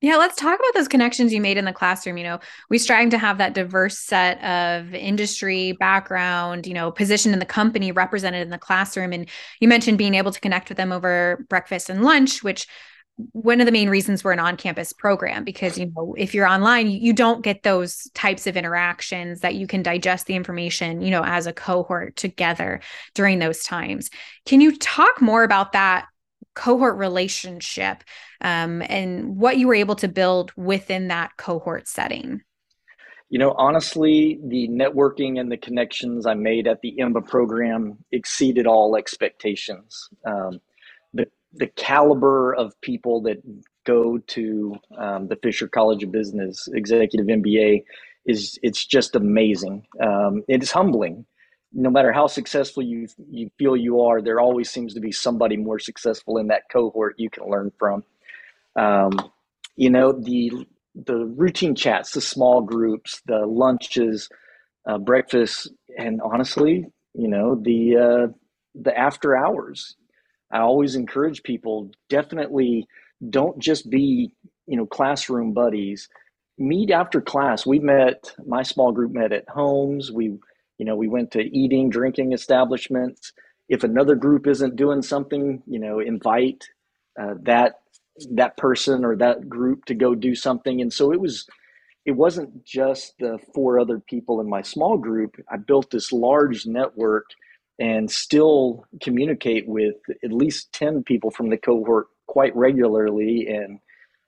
Yeah, 0.00 0.16
let's 0.16 0.34
talk 0.34 0.58
about 0.58 0.74
those 0.74 0.88
connections 0.88 1.32
you 1.32 1.40
made 1.40 1.56
in 1.58 1.64
the 1.64 1.72
classroom. 1.72 2.16
You 2.16 2.24
know, 2.24 2.40
we 2.68 2.78
strive 2.78 3.10
to 3.10 3.18
have 3.18 3.38
that 3.38 3.54
diverse 3.54 3.96
set 3.96 4.42
of 4.42 4.92
industry 4.94 5.72
background, 5.72 6.66
you 6.66 6.74
know, 6.74 6.90
position 6.90 7.32
in 7.32 7.38
the 7.38 7.46
company 7.46 7.92
represented 7.92 8.42
in 8.42 8.50
the 8.50 8.58
classroom. 8.58 9.12
And 9.12 9.28
you 9.60 9.68
mentioned 9.68 9.98
being 9.98 10.16
able 10.16 10.32
to 10.32 10.40
connect 10.40 10.68
with 10.68 10.76
them 10.76 10.90
over 10.90 11.46
breakfast 11.48 11.88
and 11.88 12.02
lunch, 12.02 12.42
which 12.42 12.66
one 13.16 13.60
of 13.60 13.66
the 13.66 13.72
main 13.72 13.90
reasons 13.90 14.24
we're 14.24 14.32
an 14.32 14.38
on-campus 14.38 14.92
program 14.92 15.44
because 15.44 15.76
you 15.78 15.92
know 15.94 16.14
if 16.16 16.34
you're 16.34 16.46
online 16.46 16.90
you 16.90 17.12
don't 17.12 17.42
get 17.42 17.62
those 17.62 18.10
types 18.14 18.46
of 18.46 18.56
interactions 18.56 19.40
that 19.40 19.54
you 19.54 19.66
can 19.66 19.82
digest 19.82 20.26
the 20.26 20.34
information 20.34 21.02
you 21.02 21.10
know 21.10 21.22
as 21.22 21.46
a 21.46 21.52
cohort 21.52 22.16
together 22.16 22.80
during 23.14 23.38
those 23.38 23.64
times. 23.64 24.10
Can 24.46 24.60
you 24.60 24.76
talk 24.76 25.20
more 25.20 25.44
about 25.44 25.72
that 25.72 26.06
cohort 26.54 26.96
relationship 26.96 28.02
um, 28.40 28.82
and 28.88 29.36
what 29.36 29.56
you 29.56 29.68
were 29.68 29.74
able 29.74 29.96
to 29.96 30.08
build 30.08 30.52
within 30.56 31.08
that 31.08 31.36
cohort 31.36 31.86
setting? 31.88 32.40
You 33.28 33.38
know 33.38 33.52
honestly 33.52 34.40
the 34.42 34.68
networking 34.68 35.38
and 35.38 35.52
the 35.52 35.56
connections 35.56 36.26
i 36.26 36.34
made 36.34 36.66
at 36.66 36.80
the 36.80 36.94
EMBA 36.98 37.26
program 37.28 37.98
exceeded 38.10 38.66
all 38.66 38.96
expectations. 38.96 40.08
Um, 40.24 40.60
the 41.54 41.66
caliber 41.66 42.54
of 42.54 42.78
people 42.80 43.22
that 43.22 43.42
go 43.84 44.18
to 44.18 44.76
um, 44.96 45.28
the 45.28 45.36
Fisher 45.36 45.68
College 45.68 46.02
of 46.02 46.12
Business 46.12 46.68
Executive 46.72 47.26
MBA 47.26 47.84
is 48.24 48.58
it's 48.62 48.84
just 48.84 49.16
amazing. 49.16 49.84
Um, 50.00 50.42
it 50.48 50.62
is 50.62 50.70
humbling. 50.70 51.26
No 51.72 51.90
matter 51.90 52.12
how 52.12 52.26
successful 52.26 52.82
you 52.82 53.08
you 53.30 53.50
feel 53.58 53.76
you 53.76 54.02
are, 54.02 54.22
there 54.22 54.40
always 54.40 54.70
seems 54.70 54.94
to 54.94 55.00
be 55.00 55.12
somebody 55.12 55.56
more 55.56 55.78
successful 55.78 56.38
in 56.38 56.48
that 56.48 56.62
cohort 56.70 57.14
you 57.18 57.30
can 57.30 57.48
learn 57.48 57.72
from. 57.78 58.04
Um, 58.76 59.12
you 59.76 59.90
know 59.90 60.12
the 60.12 60.66
the 60.94 61.16
routine 61.16 61.74
chats, 61.74 62.12
the 62.12 62.20
small 62.20 62.60
groups, 62.60 63.22
the 63.26 63.46
lunches, 63.46 64.28
uh, 64.86 64.98
breakfast, 64.98 65.72
and 65.98 66.20
honestly, 66.22 66.86
you 67.14 67.28
know 67.28 67.54
the 67.54 67.96
uh, 67.96 68.32
the 68.74 68.96
after 68.96 69.36
hours 69.36 69.96
I 70.52 70.60
always 70.60 70.96
encourage 70.96 71.42
people 71.44 71.90
definitely 72.10 72.86
don't 73.30 73.58
just 73.60 73.90
be, 73.90 74.34
you 74.66 74.76
know, 74.78 74.86
classroom 74.86 75.52
buddies. 75.54 76.08
meet 76.58 76.90
after 76.90 77.20
class. 77.20 77.66
We 77.66 77.78
met, 77.80 78.34
my 78.46 78.62
small 78.62 78.92
group 78.92 79.12
met 79.12 79.32
at 79.32 79.48
homes. 79.48 80.12
We, 80.12 80.26
you 80.78 80.86
know, 80.86 80.96
we 80.96 81.08
went 81.08 81.30
to 81.32 81.42
eating, 81.42 81.90
drinking 81.90 82.32
establishments. 82.32 83.32
If 83.68 83.84
another 83.84 84.14
group 84.14 84.46
isn't 84.46 84.76
doing 84.76 85.02
something, 85.02 85.62
you 85.66 85.78
know, 85.78 86.00
invite 86.00 86.64
uh, 87.20 87.34
that 87.42 87.80
that 88.32 88.56
person 88.56 89.04
or 89.04 89.16
that 89.16 89.48
group 89.48 89.84
to 89.86 89.94
go 89.94 90.14
do 90.14 90.34
something. 90.36 90.80
And 90.80 90.92
so 90.92 91.12
it 91.12 91.20
was, 91.20 91.46
it 92.06 92.12
wasn't 92.12 92.64
just 92.64 93.14
the 93.20 93.38
four 93.54 93.80
other 93.80 94.00
people 94.00 94.40
in 94.40 94.48
my 94.48 94.62
small 94.62 94.98
group. 94.98 95.36
I 95.50 95.58
built 95.58 95.90
this 95.90 96.12
large 96.12 96.66
network 96.66 97.26
and 97.78 98.10
still 98.10 98.84
communicate 99.02 99.66
with 99.66 99.96
at 100.24 100.32
least 100.32 100.72
10 100.72 101.02
people 101.04 101.30
from 101.30 101.50
the 101.50 101.56
cohort 101.56 102.06
quite 102.26 102.54
regularly 102.54 103.46
and 103.48 103.78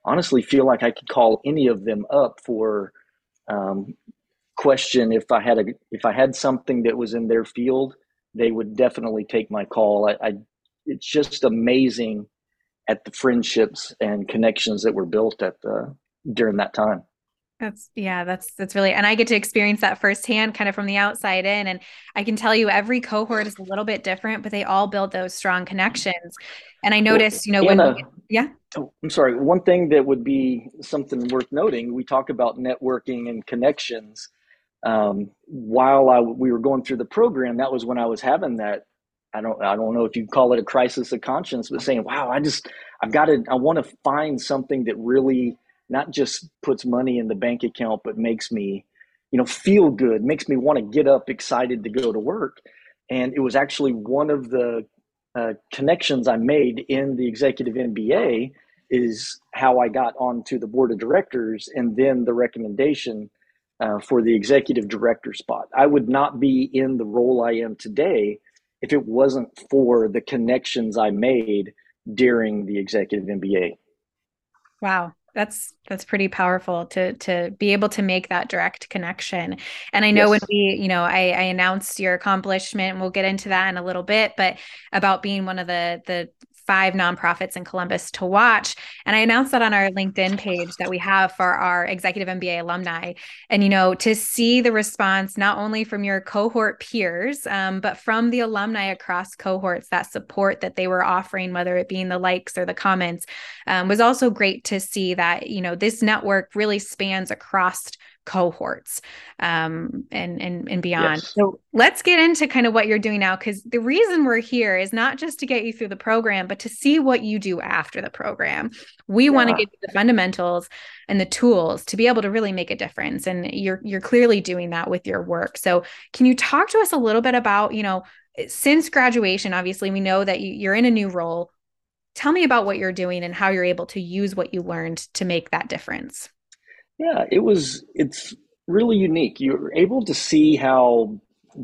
honestly 0.03 0.41
feel 0.41 0.65
like 0.65 0.83
I 0.83 0.91
could 0.91 1.07
call 1.09 1.41
any 1.45 1.67
of 1.67 1.85
them 1.85 2.05
up 2.11 2.39
for 2.45 2.91
um, 3.47 3.95
question 4.55 5.11
if 5.11 5.31
I 5.31 5.41
had 5.41 5.59
a 5.59 5.65
if 5.91 6.05
I 6.05 6.13
had 6.13 6.35
something 6.35 6.83
that 6.83 6.97
was 6.97 7.13
in 7.13 7.27
their 7.27 7.45
field, 7.45 7.95
they 8.33 8.51
would 8.51 8.75
definitely 8.75 9.25
take 9.25 9.51
my 9.51 9.65
call. 9.65 10.09
I, 10.09 10.27
I 10.27 10.33
it's 10.85 11.05
just 11.05 11.43
amazing 11.43 12.27
at 12.87 13.03
the 13.03 13.11
friendships 13.11 13.93
and 13.99 14.27
connections 14.27 14.83
that 14.83 14.93
were 14.93 15.05
built 15.05 15.41
at 15.41 15.61
the 15.61 15.95
during 16.31 16.57
that 16.57 16.73
time. 16.73 17.03
That's 17.59 17.89
yeah, 17.95 18.25
that's 18.25 18.53
that's 18.55 18.75
really 18.75 18.91
and 18.91 19.05
I 19.05 19.15
get 19.15 19.27
to 19.27 19.35
experience 19.35 19.79
that 19.81 20.01
firsthand 20.01 20.55
kind 20.55 20.67
of 20.67 20.75
from 20.75 20.87
the 20.87 20.97
outside 20.97 21.45
in 21.45 21.67
and 21.67 21.79
I 22.13 22.25
can 22.25 22.35
tell 22.35 22.53
you 22.53 22.69
every 22.69 22.99
cohort 22.99 23.47
is 23.47 23.57
a 23.57 23.63
little 23.63 23.85
bit 23.85 24.03
different, 24.03 24.43
but 24.43 24.51
they 24.51 24.65
all 24.65 24.87
build 24.87 25.11
those 25.11 25.33
strong 25.33 25.63
connections. 25.65 26.35
And 26.83 26.93
I 26.93 26.99
noticed, 26.99 27.47
well, 27.47 27.63
you 27.63 27.75
know, 27.75 27.83
Anna, 27.83 27.93
when 27.95 28.05
yeah. 28.29 28.47
Oh, 28.77 28.91
I'm 29.01 29.09
sorry. 29.09 29.39
One 29.39 29.61
thing 29.61 29.89
that 29.89 30.05
would 30.05 30.23
be 30.23 30.69
something 30.81 31.27
worth 31.29 31.51
noting, 31.51 31.93
we 31.93 32.03
talk 32.03 32.29
about 32.29 32.57
networking 32.57 33.29
and 33.29 33.45
connections. 33.45 34.29
Um, 34.85 35.31
while 35.45 36.09
I, 36.09 36.19
we 36.19 36.51
were 36.51 36.59
going 36.59 36.83
through 36.83 36.97
the 36.97 37.05
program, 37.05 37.57
that 37.57 37.71
was 37.71 37.85
when 37.85 37.97
I 37.97 38.05
was 38.05 38.21
having 38.21 38.57
that. 38.57 38.85
I 39.33 39.41
don't, 39.41 39.61
I 39.63 39.75
don't 39.75 39.93
know 39.93 40.05
if 40.05 40.15
you 40.15 40.27
call 40.27 40.53
it 40.53 40.59
a 40.59 40.63
crisis 40.63 41.11
of 41.11 41.21
conscience, 41.21 41.69
but 41.69 41.81
saying, 41.81 42.03
"Wow, 42.03 42.29
I 42.29 42.39
just, 42.39 42.69
I've 43.01 43.11
got 43.11 43.25
to, 43.25 43.43
I 43.49 43.55
want 43.55 43.83
to 43.83 43.95
find 44.03 44.39
something 44.39 44.85
that 44.85 44.95
really 44.97 45.57
not 45.89 46.11
just 46.11 46.49
puts 46.61 46.85
money 46.85 47.17
in 47.17 47.27
the 47.27 47.35
bank 47.35 47.63
account, 47.63 48.01
but 48.03 48.17
makes 48.17 48.51
me, 48.51 48.85
you 49.31 49.37
know, 49.37 49.45
feel 49.45 49.89
good, 49.89 50.23
makes 50.23 50.47
me 50.47 50.55
want 50.55 50.77
to 50.77 50.83
get 50.83 51.07
up 51.07 51.29
excited 51.29 51.83
to 51.83 51.89
go 51.89 52.11
to 52.11 52.19
work." 52.19 52.61
And 53.09 53.33
it 53.33 53.39
was 53.39 53.55
actually 53.55 53.93
one 53.93 54.29
of 54.29 54.49
the 54.49 54.85
uh, 55.35 55.53
connections 55.73 56.27
I 56.27 56.37
made 56.37 56.85
in 56.87 57.17
the 57.17 57.27
executive 57.27 57.75
MBA 57.75 58.51
is 58.89 59.39
how 59.53 59.79
I 59.79 59.89
got 59.89 60.15
onto 60.17 60.57
the 60.57 60.67
board 60.67 60.91
of 60.91 60.99
directors 60.99 61.69
and 61.73 61.95
then 61.95 62.23
the 62.23 62.33
recommendation 62.33 63.29
uh, 63.79 63.99
for 63.99 64.21
the 64.21 64.35
executive 64.35 64.87
director 64.87 65.33
spot. 65.33 65.67
I 65.75 65.85
would 65.85 66.07
not 66.07 66.39
be 66.39 66.69
in 66.73 66.97
the 66.97 67.05
role 67.05 67.43
I 67.43 67.53
am 67.53 67.75
today 67.75 68.39
if 68.81 68.93
it 68.93 69.05
wasn't 69.05 69.49
for 69.69 70.07
the 70.07 70.21
connections 70.21 70.97
I 70.97 71.09
made 71.09 71.73
during 72.13 72.65
the 72.65 72.77
executive 72.77 73.27
MBA. 73.27 73.77
Wow 74.81 75.13
that's 75.35 75.73
that's 75.87 76.05
pretty 76.05 76.27
powerful 76.27 76.85
to 76.87 77.13
to 77.13 77.51
be 77.59 77.73
able 77.73 77.89
to 77.89 78.01
make 78.01 78.29
that 78.29 78.49
direct 78.49 78.89
connection 78.89 79.57
and 79.93 80.05
i 80.05 80.09
know 80.09 80.23
yes. 80.23 80.29
when 80.29 80.39
we 80.49 80.77
you 80.81 80.87
know 80.87 81.03
I, 81.03 81.29
I 81.29 81.41
announced 81.43 81.99
your 81.99 82.15
accomplishment 82.15 82.93
and 82.93 83.01
we'll 83.01 83.11
get 83.11 83.25
into 83.25 83.49
that 83.49 83.69
in 83.69 83.77
a 83.77 83.83
little 83.83 84.01
bit 84.01 84.33
but 84.37 84.57
about 84.91 85.21
being 85.21 85.45
one 85.45 85.59
of 85.59 85.67
the 85.67 86.01
the 86.07 86.29
five 86.65 86.93
nonprofits 86.93 87.55
in 87.55 87.63
Columbus 87.63 88.11
to 88.11 88.25
watch. 88.25 88.75
And 89.05 89.15
I 89.15 89.19
announced 89.19 89.51
that 89.51 89.61
on 89.61 89.73
our 89.73 89.89
LinkedIn 89.89 90.37
page 90.37 90.71
that 90.79 90.89
we 90.89 90.97
have 90.97 91.31
for 91.33 91.53
our 91.53 91.85
executive 91.85 92.27
MBA 92.27 92.61
alumni. 92.61 93.13
And, 93.49 93.63
you 93.63 93.69
know, 93.69 93.93
to 93.95 94.15
see 94.15 94.61
the 94.61 94.71
response 94.71 95.37
not 95.37 95.57
only 95.57 95.83
from 95.83 96.03
your 96.03 96.21
cohort 96.21 96.79
peers, 96.79 97.45
um, 97.47 97.81
but 97.81 97.97
from 97.97 98.29
the 98.29 98.41
alumni 98.41 98.85
across 98.85 99.35
cohorts, 99.35 99.89
that 99.89 100.11
support 100.11 100.61
that 100.61 100.75
they 100.75 100.87
were 100.87 101.03
offering, 101.03 101.53
whether 101.53 101.77
it 101.77 101.89
being 101.89 102.09
the 102.09 102.19
likes 102.19 102.57
or 102.57 102.65
the 102.65 102.73
comments, 102.73 103.25
um, 103.67 103.87
was 103.87 103.99
also 103.99 104.29
great 104.29 104.63
to 104.65 104.79
see 104.79 105.13
that, 105.13 105.47
you 105.47 105.61
know, 105.61 105.75
this 105.75 106.01
network 106.01 106.51
really 106.55 106.79
spans 106.79 107.31
across 107.31 107.91
cohorts 108.25 109.01
um, 109.39 110.03
and 110.11 110.41
and 110.41 110.69
and 110.69 110.81
beyond. 110.81 111.17
Yes. 111.17 111.33
So 111.33 111.59
let's 111.73 112.01
get 112.01 112.19
into 112.19 112.47
kind 112.47 112.65
of 112.65 112.73
what 112.73 112.87
you're 112.87 112.99
doing 112.99 113.19
now 113.19 113.35
because 113.35 113.63
the 113.63 113.79
reason 113.79 114.25
we're 114.25 114.39
here 114.39 114.77
is 114.77 114.91
not 114.91 115.17
just 115.17 115.39
to 115.39 115.45
get 115.45 115.63
you 115.63 115.71
through 115.71 115.89
the 115.89 115.95
program, 115.95 116.47
but 116.47 116.59
to 116.59 116.69
see 116.69 116.99
what 116.99 117.21
you 117.21 117.39
do 117.39 117.61
after 117.61 118.01
the 118.01 118.09
program. 118.09 118.71
We 119.07 119.25
yeah. 119.25 119.31
want 119.31 119.49
to 119.49 119.55
give 119.55 119.69
you 119.71 119.77
the 119.81 119.93
fundamentals 119.93 120.67
and 121.07 121.21
the 121.21 121.25
tools 121.25 121.85
to 121.85 121.97
be 121.97 122.07
able 122.07 122.23
to 122.23 122.31
really 122.31 122.51
make 122.51 122.71
a 122.71 122.75
difference, 122.75 123.27
and 123.27 123.51
you're 123.53 123.79
you're 123.83 124.01
clearly 124.01 124.41
doing 124.41 124.71
that 124.71 124.89
with 124.89 125.07
your 125.07 125.21
work. 125.21 125.57
So 125.57 125.83
can 126.11 126.25
you 126.25 126.35
talk 126.35 126.69
to 126.69 126.79
us 126.79 126.91
a 126.91 126.97
little 126.97 127.21
bit 127.21 127.35
about 127.35 127.73
you 127.73 127.83
know 127.83 128.03
since 128.47 128.89
graduation? 128.89 129.53
Obviously, 129.53 129.91
we 129.91 129.99
know 129.99 130.23
that 130.23 130.41
you're 130.41 130.75
in 130.75 130.85
a 130.85 130.91
new 130.91 131.09
role. 131.09 131.51
Tell 132.15 132.31
me 132.31 132.45
about 132.45 132.65
what 132.65 132.77
you're 132.77 132.93
doing 132.93 133.23
and 133.23 133.35
how 133.35 133.49
you're 133.49 133.65
able 133.65 133.87
to 133.87 133.99
use 133.99 134.35
what 134.35 134.53
you 134.53 134.61
learned 134.61 134.99
to 135.15 135.25
make 135.25 135.51
that 135.51 135.67
difference. 135.67 136.29
Yeah, 136.97 137.25
it 137.31 137.39
was, 137.39 137.83
it's 137.93 138.35
really 138.67 138.97
unique. 138.97 139.39
You're 139.39 139.73
able 139.75 140.03
to 140.05 140.13
see 140.13 140.55
how 140.55 141.19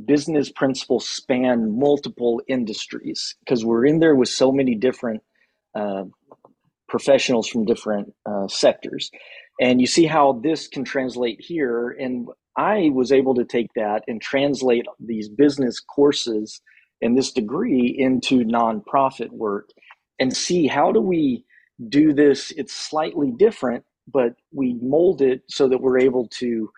business 0.06 0.52
principles 0.52 1.08
span 1.08 1.78
multiple 1.80 2.42
industries 2.48 3.36
because 3.40 3.66
we're 3.66 3.86
in 3.86 4.00
there 4.00 4.16
with 4.16 4.30
so 4.30 4.52
many 4.52 4.76
different 4.76 5.22
uh, 5.76 6.04
professionals 6.88 7.48
from 7.48 7.66
different 7.66 8.14
uh, 8.30 8.48
sectors. 8.48 9.12
And 9.60 9.82
you 9.82 9.88
see 9.88 10.06
how 10.06 10.42
this 10.44 10.68
can 10.68 10.84
translate 10.84 11.40
here. 11.42 11.90
And 11.92 12.28
I 12.58 12.90
was 12.94 13.12
able 13.12 13.36
to 13.36 13.46
take 13.46 13.70
that 13.76 14.04
and 14.08 14.22
translate 14.22 14.86
these 15.00 15.30
business 15.30 15.80
courses 15.80 16.62
and 17.02 17.18
this 17.18 17.32
degree 17.32 17.96
into 17.98 18.44
nonprofit 18.46 19.32
work 19.32 19.70
and 20.20 20.36
see 20.36 20.68
how 20.68 20.92
do 20.92 21.02
we 21.02 21.46
do 21.90 22.14
this? 22.14 22.52
It's 22.58 22.76
slightly 22.76 23.32
different, 23.32 23.84
but 24.08 24.36
we 24.54 24.74
mold 24.82 25.22
it 25.22 25.44
so 25.48 25.68
that 25.68 25.82
we're 25.82 26.00
able 26.00 26.28
to 26.28 26.72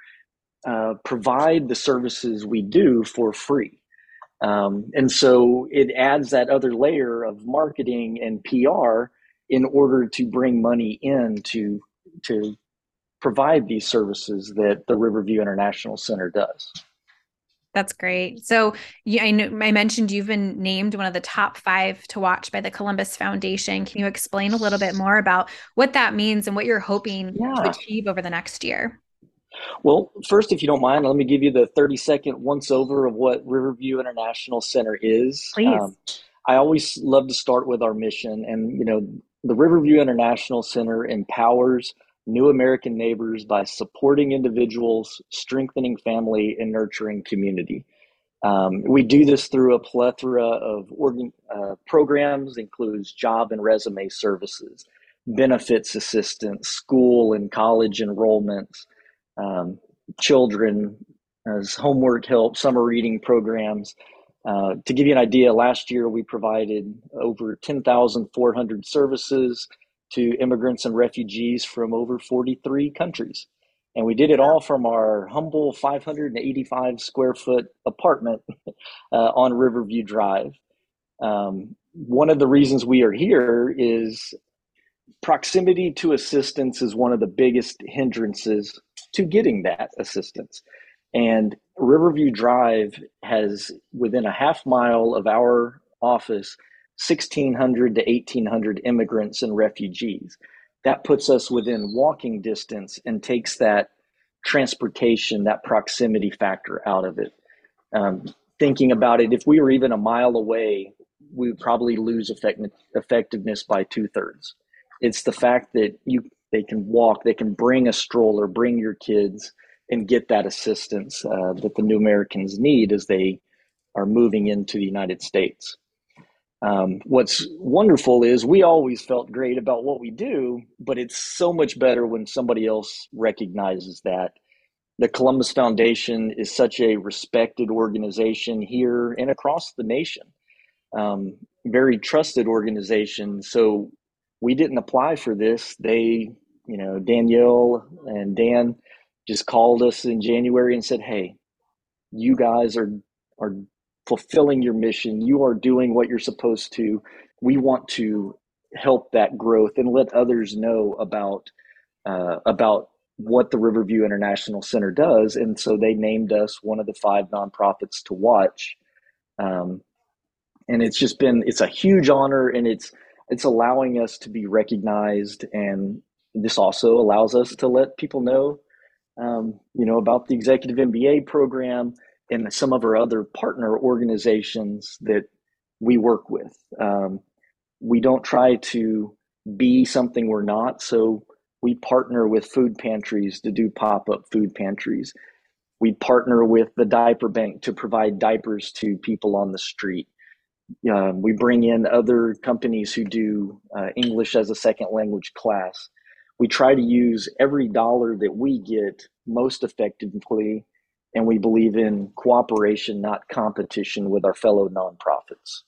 uh, 0.68 0.94
provide 1.04 1.68
the 1.68 1.76
services 1.76 2.46
we 2.46 2.62
do 2.62 3.04
for 3.04 3.34
free. 3.34 3.80
Um, 4.42 4.92
and 4.94 5.12
so 5.12 5.68
it 5.72 5.92
adds 5.96 6.32
that 6.32 6.50
other 6.50 6.74
layer 6.74 7.24
of 7.24 7.46
marketing 7.46 8.20
and 8.22 8.44
PR 8.44 9.06
in 9.50 9.66
order 9.66 10.08
to 10.08 10.26
bring 10.26 10.62
money 10.62 11.00
in 11.02 11.42
to, 11.44 11.82
to 12.24 12.56
provide 13.22 13.68
these 13.68 13.88
services 13.88 14.54
that 14.56 14.84
the 14.88 14.98
Riverview 14.98 15.42
International 15.42 15.98
Center 15.98 16.30
does. 16.30 16.72
That's 17.74 17.94
great. 17.94 18.46
So 18.46 18.76
I, 19.20 19.32
know, 19.32 19.46
I 19.62 19.72
mentioned 19.72 20.12
you've 20.12 20.28
been 20.28 20.62
named 20.62 20.94
one 20.96 21.08
of 21.08 21.14
the 21.14 21.20
top 21.20 21.58
five 21.58 22.06
to 22.10 22.20
watch 22.20 22.52
by 22.52 22.62
the 22.62 22.70
Columbus 22.70 23.18
Foundation. 23.18 23.86
Can 23.86 24.00
you 24.00 24.06
explain 24.06 24.54
a 24.54 24.58
little 24.58 24.80
bit 24.80 24.96
more 24.96 25.18
about 25.18 25.50
what 25.76 25.94
that 25.94 26.14
means 26.14 26.48
and 26.48 26.56
what 26.56 26.66
you're 26.66 26.80
hoping 26.80 27.36
yeah. 27.36 27.64
to 27.64 27.70
achieve 27.70 28.08
over 28.08 28.22
the 28.22 28.30
next 28.30 28.64
year? 28.64 29.02
Well, 29.84 30.12
first, 30.28 30.52
if 30.52 30.62
you 30.62 30.68
don't 30.68 30.82
mind, 30.82 31.06
let 31.06 31.16
me 31.16 31.24
give 31.24 31.44
you 31.44 31.52
the 31.52 31.68
30 31.76 31.98
second 31.98 32.42
once 32.42 32.72
over 32.72 33.06
of 33.06 33.16
what 33.16 33.46
Riverview 33.46 34.00
International 34.00 34.62
Center 34.62 34.98
is. 35.02 35.52
Please. 35.54 35.68
Um, 35.68 35.96
I 36.48 36.56
always 36.56 36.98
love 36.98 37.28
to 37.28 37.34
start 37.34 37.68
with 37.68 37.82
our 37.82 37.94
mission. 37.94 38.46
And, 38.48 38.78
you 38.78 38.86
know, 38.86 39.08
the 39.44 39.56
Riverview 39.56 40.00
International 40.00 40.62
Center 40.62 41.06
empowers 41.06 41.94
new 42.26 42.50
American 42.50 42.98
neighbors 42.98 43.46
by 43.46 43.64
supporting 43.64 44.32
individuals, 44.32 45.22
strengthening 45.30 45.98
family, 45.98 46.56
and 46.60 46.72
nurturing 46.72 47.24
community. 47.24 47.86
Um, 48.44 48.84
we 48.84 49.04
do 49.04 49.24
this 49.26 49.48
through 49.48 49.76
a 49.76 49.80
plethora 49.80 50.46
of 50.46 50.92
organ, 50.92 51.32
uh, 51.54 51.76
programs, 51.88 52.58
includes 52.58 53.12
job 53.12 53.52
and 53.52 53.64
resume 53.64 54.10
services, 54.10 54.86
benefits 55.26 55.96
assistance, 55.96 56.68
school 56.68 57.34
and 57.34 57.52
college 57.52 58.00
enrollments, 58.00 58.86
um, 59.38 59.80
children 60.20 60.98
as 61.48 61.74
homework 61.74 62.26
help, 62.26 62.58
summer 62.58 62.84
reading 62.84 63.20
programs. 63.20 63.96
Uh, 64.46 64.76
to 64.86 64.94
give 64.94 65.08
you 65.08 65.14
an 65.14 65.18
idea, 65.18 65.54
last 65.54 65.90
year 65.90 66.10
we 66.10 66.22
provided 66.22 66.94
over 67.14 67.56
10,400 67.56 68.86
services 68.86 69.70
to 70.14 70.36
immigrants 70.40 70.86
and 70.86 70.96
refugees 70.96 71.66
from 71.66 71.94
over 71.94 72.20
43 72.20 72.92
countries. 72.92 73.48
And 73.96 74.06
we 74.06 74.16
did 74.16 74.32
it 74.32 74.40
all 74.40 74.60
from 74.60 74.86
our 74.86 75.28
humble 75.28 75.72
585 75.74 77.00
square 77.00 77.36
foot 77.36 77.68
apartment 77.86 78.42
uh, 79.12 79.16
on 79.16 79.54
Riverview 79.54 80.04
Drive. 80.04 80.54
Um, 81.22 81.76
one 81.94 82.30
of 82.30 82.40
the 82.40 82.48
reasons 82.48 82.86
we 82.86 83.04
are 83.04 83.12
here 83.12 83.74
is 83.78 84.34
proximity 85.22 85.92
to 85.92 86.14
assistance 86.14 86.82
is 86.82 86.96
one 86.96 87.14
of 87.14 87.20
the 87.20 87.28
biggest 87.28 87.78
hindrances 87.86 88.80
to 89.14 89.24
getting 89.24 89.64
that 89.64 89.90
assistance. 90.00 90.64
And 91.14 91.56
Riverview 91.78 92.32
Drive 92.32 92.96
has, 93.24 93.72
within 93.94 94.26
a 94.26 94.32
half 94.32 94.66
mile 94.66 95.14
of 95.14 95.28
our 95.28 95.82
office, 96.02 96.58
1,600 97.08 97.96
to 97.96 98.04
1,800 98.06 98.82
immigrants 98.86 99.44
and 99.44 99.56
refugees. 99.56 100.38
that 100.86 101.04
puts 101.04 101.30
us 101.30 101.52
within 101.52 101.94
walking 101.94 102.42
distance 102.42 103.00
and 103.06 103.24
takes 103.24 103.58
that 103.58 103.90
transportation, 104.46 105.46
that 105.46 105.64
proximity 105.64 106.32
factor 106.32 106.82
out 106.88 107.06
of 107.06 107.20
it. 107.20 107.34
Um, 107.96 108.26
thinking 108.60 108.92
about 108.92 109.22
it, 109.22 109.34
if 109.34 109.44
we 109.48 109.60
were 109.62 109.72
even 109.72 109.92
a 109.94 109.98
mile 109.98 110.36
away, 110.36 110.94
we 111.36 111.50
would 111.52 111.60
probably 111.60 111.98
lose 111.98 112.30
effect- 112.30 112.62
effectiveness 112.96 113.64
by 113.64 113.84
two 113.86 114.08
thirds. 114.10 114.56
It's 115.02 115.24
the 115.24 115.34
fact 115.34 115.74
that 115.74 116.00
you 116.06 116.24
they 116.52 116.64
can 116.64 116.88
walk, 116.88 117.24
they 117.24 117.34
can 117.34 117.54
bring 117.54 117.88
a 117.88 117.94
stroller, 117.94 118.48
bring 118.48 118.80
your 118.80 118.96
kids, 118.96 119.54
and 119.90 120.08
get 120.08 120.30
that 120.30 120.46
assistance 120.48 121.26
uh, 121.26 121.54
that 121.62 121.76
the 121.76 121.84
new 121.84 121.98
Americans 121.98 122.60
need 122.60 122.94
as 122.94 123.08
they 123.08 123.40
are 123.96 124.06
moving 124.06 124.48
into 124.48 124.78
the 124.78 124.86
United 124.86 125.22
States. 125.22 125.78
Um, 126.66 127.02
what's 127.06 127.48
wonderful 127.60 128.24
is 128.24 128.46
we 128.46 128.64
always 128.64 129.04
felt 129.04 129.32
great 129.32 129.58
about 129.58 129.84
what 129.84 130.00
we 130.00 130.12
do, 130.12 130.62
but 130.80 130.98
it's 130.98 131.18
so 131.18 131.54
much 131.54 131.78
better 131.80 132.08
when 132.08 132.26
somebody 132.28 132.68
else 132.68 133.10
recognizes 133.14 134.02
that. 134.06 134.32
The 135.00 135.10
Columbus 135.10 135.52
Foundation 135.52 136.34
is 136.38 136.56
such 136.56 136.80
a 136.80 136.98
respected 136.98 137.70
organization 137.70 138.62
here 138.62 139.14
and 139.14 139.30
across 139.30 139.74
the 139.74 139.84
nation, 139.84 140.24
um, 140.98 141.38
very 141.66 141.98
trusted 141.98 142.48
organization. 142.48 143.44
So 143.44 143.92
we 144.42 144.56
didn't 144.56 144.78
apply 144.78 145.18
for 145.18 145.36
this. 145.36 145.76
They, 145.78 146.32
you 146.68 146.78
know, 146.78 147.00
Danielle 147.00 147.88
and 148.06 148.36
Dan 148.38 148.76
just 149.28 149.48
called 149.48 149.84
us 149.84 150.06
in 150.06 150.22
January 150.22 150.76
and 150.76 150.86
said, 150.86 151.02
"Hey, 151.02 151.36
you 152.12 152.36
guys 152.36 152.78
are 152.78 152.92
are 153.40 153.56
fulfilling 154.08 154.62
your 154.62 154.74
mission. 154.74 155.22
You 155.22 155.44
are 155.44 155.54
doing 155.54 155.94
what 155.94 156.08
you're 156.08 156.20
supposed 156.20 156.74
to. 156.74 157.02
We 157.42 157.58
want 157.58 157.88
to 157.90 158.38
help 158.76 159.12
that 159.12 159.38
growth 159.38 159.78
and 159.78 159.90
let 159.90 160.14
others 160.14 160.56
know 160.56 160.94
about 161.00 161.50
uh, 162.06 162.38
about 162.46 162.90
what 163.18 163.52
the 163.52 163.60
Riverview 163.60 164.04
International 164.04 164.62
Center 164.62 164.92
does. 164.92 165.36
And 165.36 165.60
so 165.60 165.78
they 165.78 165.94
named 165.94 166.34
us 166.34 166.60
one 166.62 166.80
of 166.80 166.86
the 166.86 166.96
five 167.02 167.26
nonprofits 167.26 168.04
to 168.06 168.14
watch. 168.14 168.76
Um, 169.40 169.82
and 170.68 170.82
it's 170.82 170.98
just 170.98 171.20
been 171.20 171.44
it's 171.46 171.62
a 171.62 171.68
huge 171.68 172.10
honor, 172.10 172.50
and 172.50 172.68
it's 172.68 172.92
it's 173.30 173.44
allowing 173.44 174.02
us 174.02 174.18
to 174.20 174.30
be 174.30 174.46
recognized, 174.46 175.46
and 175.54 176.02
this 176.34 176.58
also 176.58 176.94
allows 176.94 177.36
us 177.36 177.56
to 177.58 177.68
let 177.68 177.98
people 177.98 178.22
know, 178.22 178.60
um, 179.22 179.60
you 179.74 179.86
know, 179.86 179.98
about 179.98 180.28
the 180.28 180.36
Executive 180.36 180.78
MBA 180.78 181.26
program 181.26 181.94
and 182.34 182.52
some 182.52 182.74
of 182.74 182.84
our 182.84 182.98
other 182.98 183.24
partner 183.24 183.78
organizations 183.78 184.98
that 185.02 185.24
we 185.80 185.98
work 185.98 186.30
with. 186.30 186.56
Um, 186.80 187.20
we 187.80 188.00
don't 188.00 188.24
try 188.24 188.56
to 188.56 189.16
be 189.58 189.86
something 189.86 190.28
we're 190.28 190.44
not. 190.44 190.82
So 190.82 191.26
we 191.62 191.76
partner 191.76 192.28
with 192.28 192.46
food 192.46 192.78
pantries 192.78 193.42
to 193.42 193.52
do 193.52 193.70
pop 193.70 194.10
up 194.10 194.24
food 194.32 194.56
pantries. 194.56 195.14
We 195.80 195.94
partner 195.94 196.44
with 196.46 196.70
the 196.76 196.86
diaper 196.86 197.30
bank 197.30 197.64
to 197.64 197.74
provide 197.74 198.20
diapers 198.20 198.72
to 198.74 198.98
people 198.98 199.36
on 199.36 199.52
the 199.52 199.58
street. 199.58 200.08
Um, 200.90 201.22
we 201.22 201.34
bring 201.34 201.64
in 201.64 201.86
other 201.86 202.36
companies 202.42 202.94
who 202.94 203.04
do 203.04 203.62
uh, 203.78 203.88
English 203.96 204.36
as 204.36 204.50
a 204.50 204.56
second 204.56 204.88
language 204.92 205.34
class. 205.36 205.90
We 206.40 206.48
try 206.48 206.74
to 206.74 206.82
use 206.82 207.30
every 207.40 207.68
dollar 207.68 208.18
that 208.18 208.36
we 208.36 208.60
get 208.60 209.08
most 209.28 209.64
effectively 209.64 210.66
and 211.16 211.26
we 211.26 211.38
believe 211.38 211.76
in 211.76 212.12
cooperation, 212.16 213.02
not 213.02 213.28
competition 213.28 214.10
with 214.10 214.26
our 214.26 214.34
fellow 214.34 214.70
nonprofits. 214.70 215.62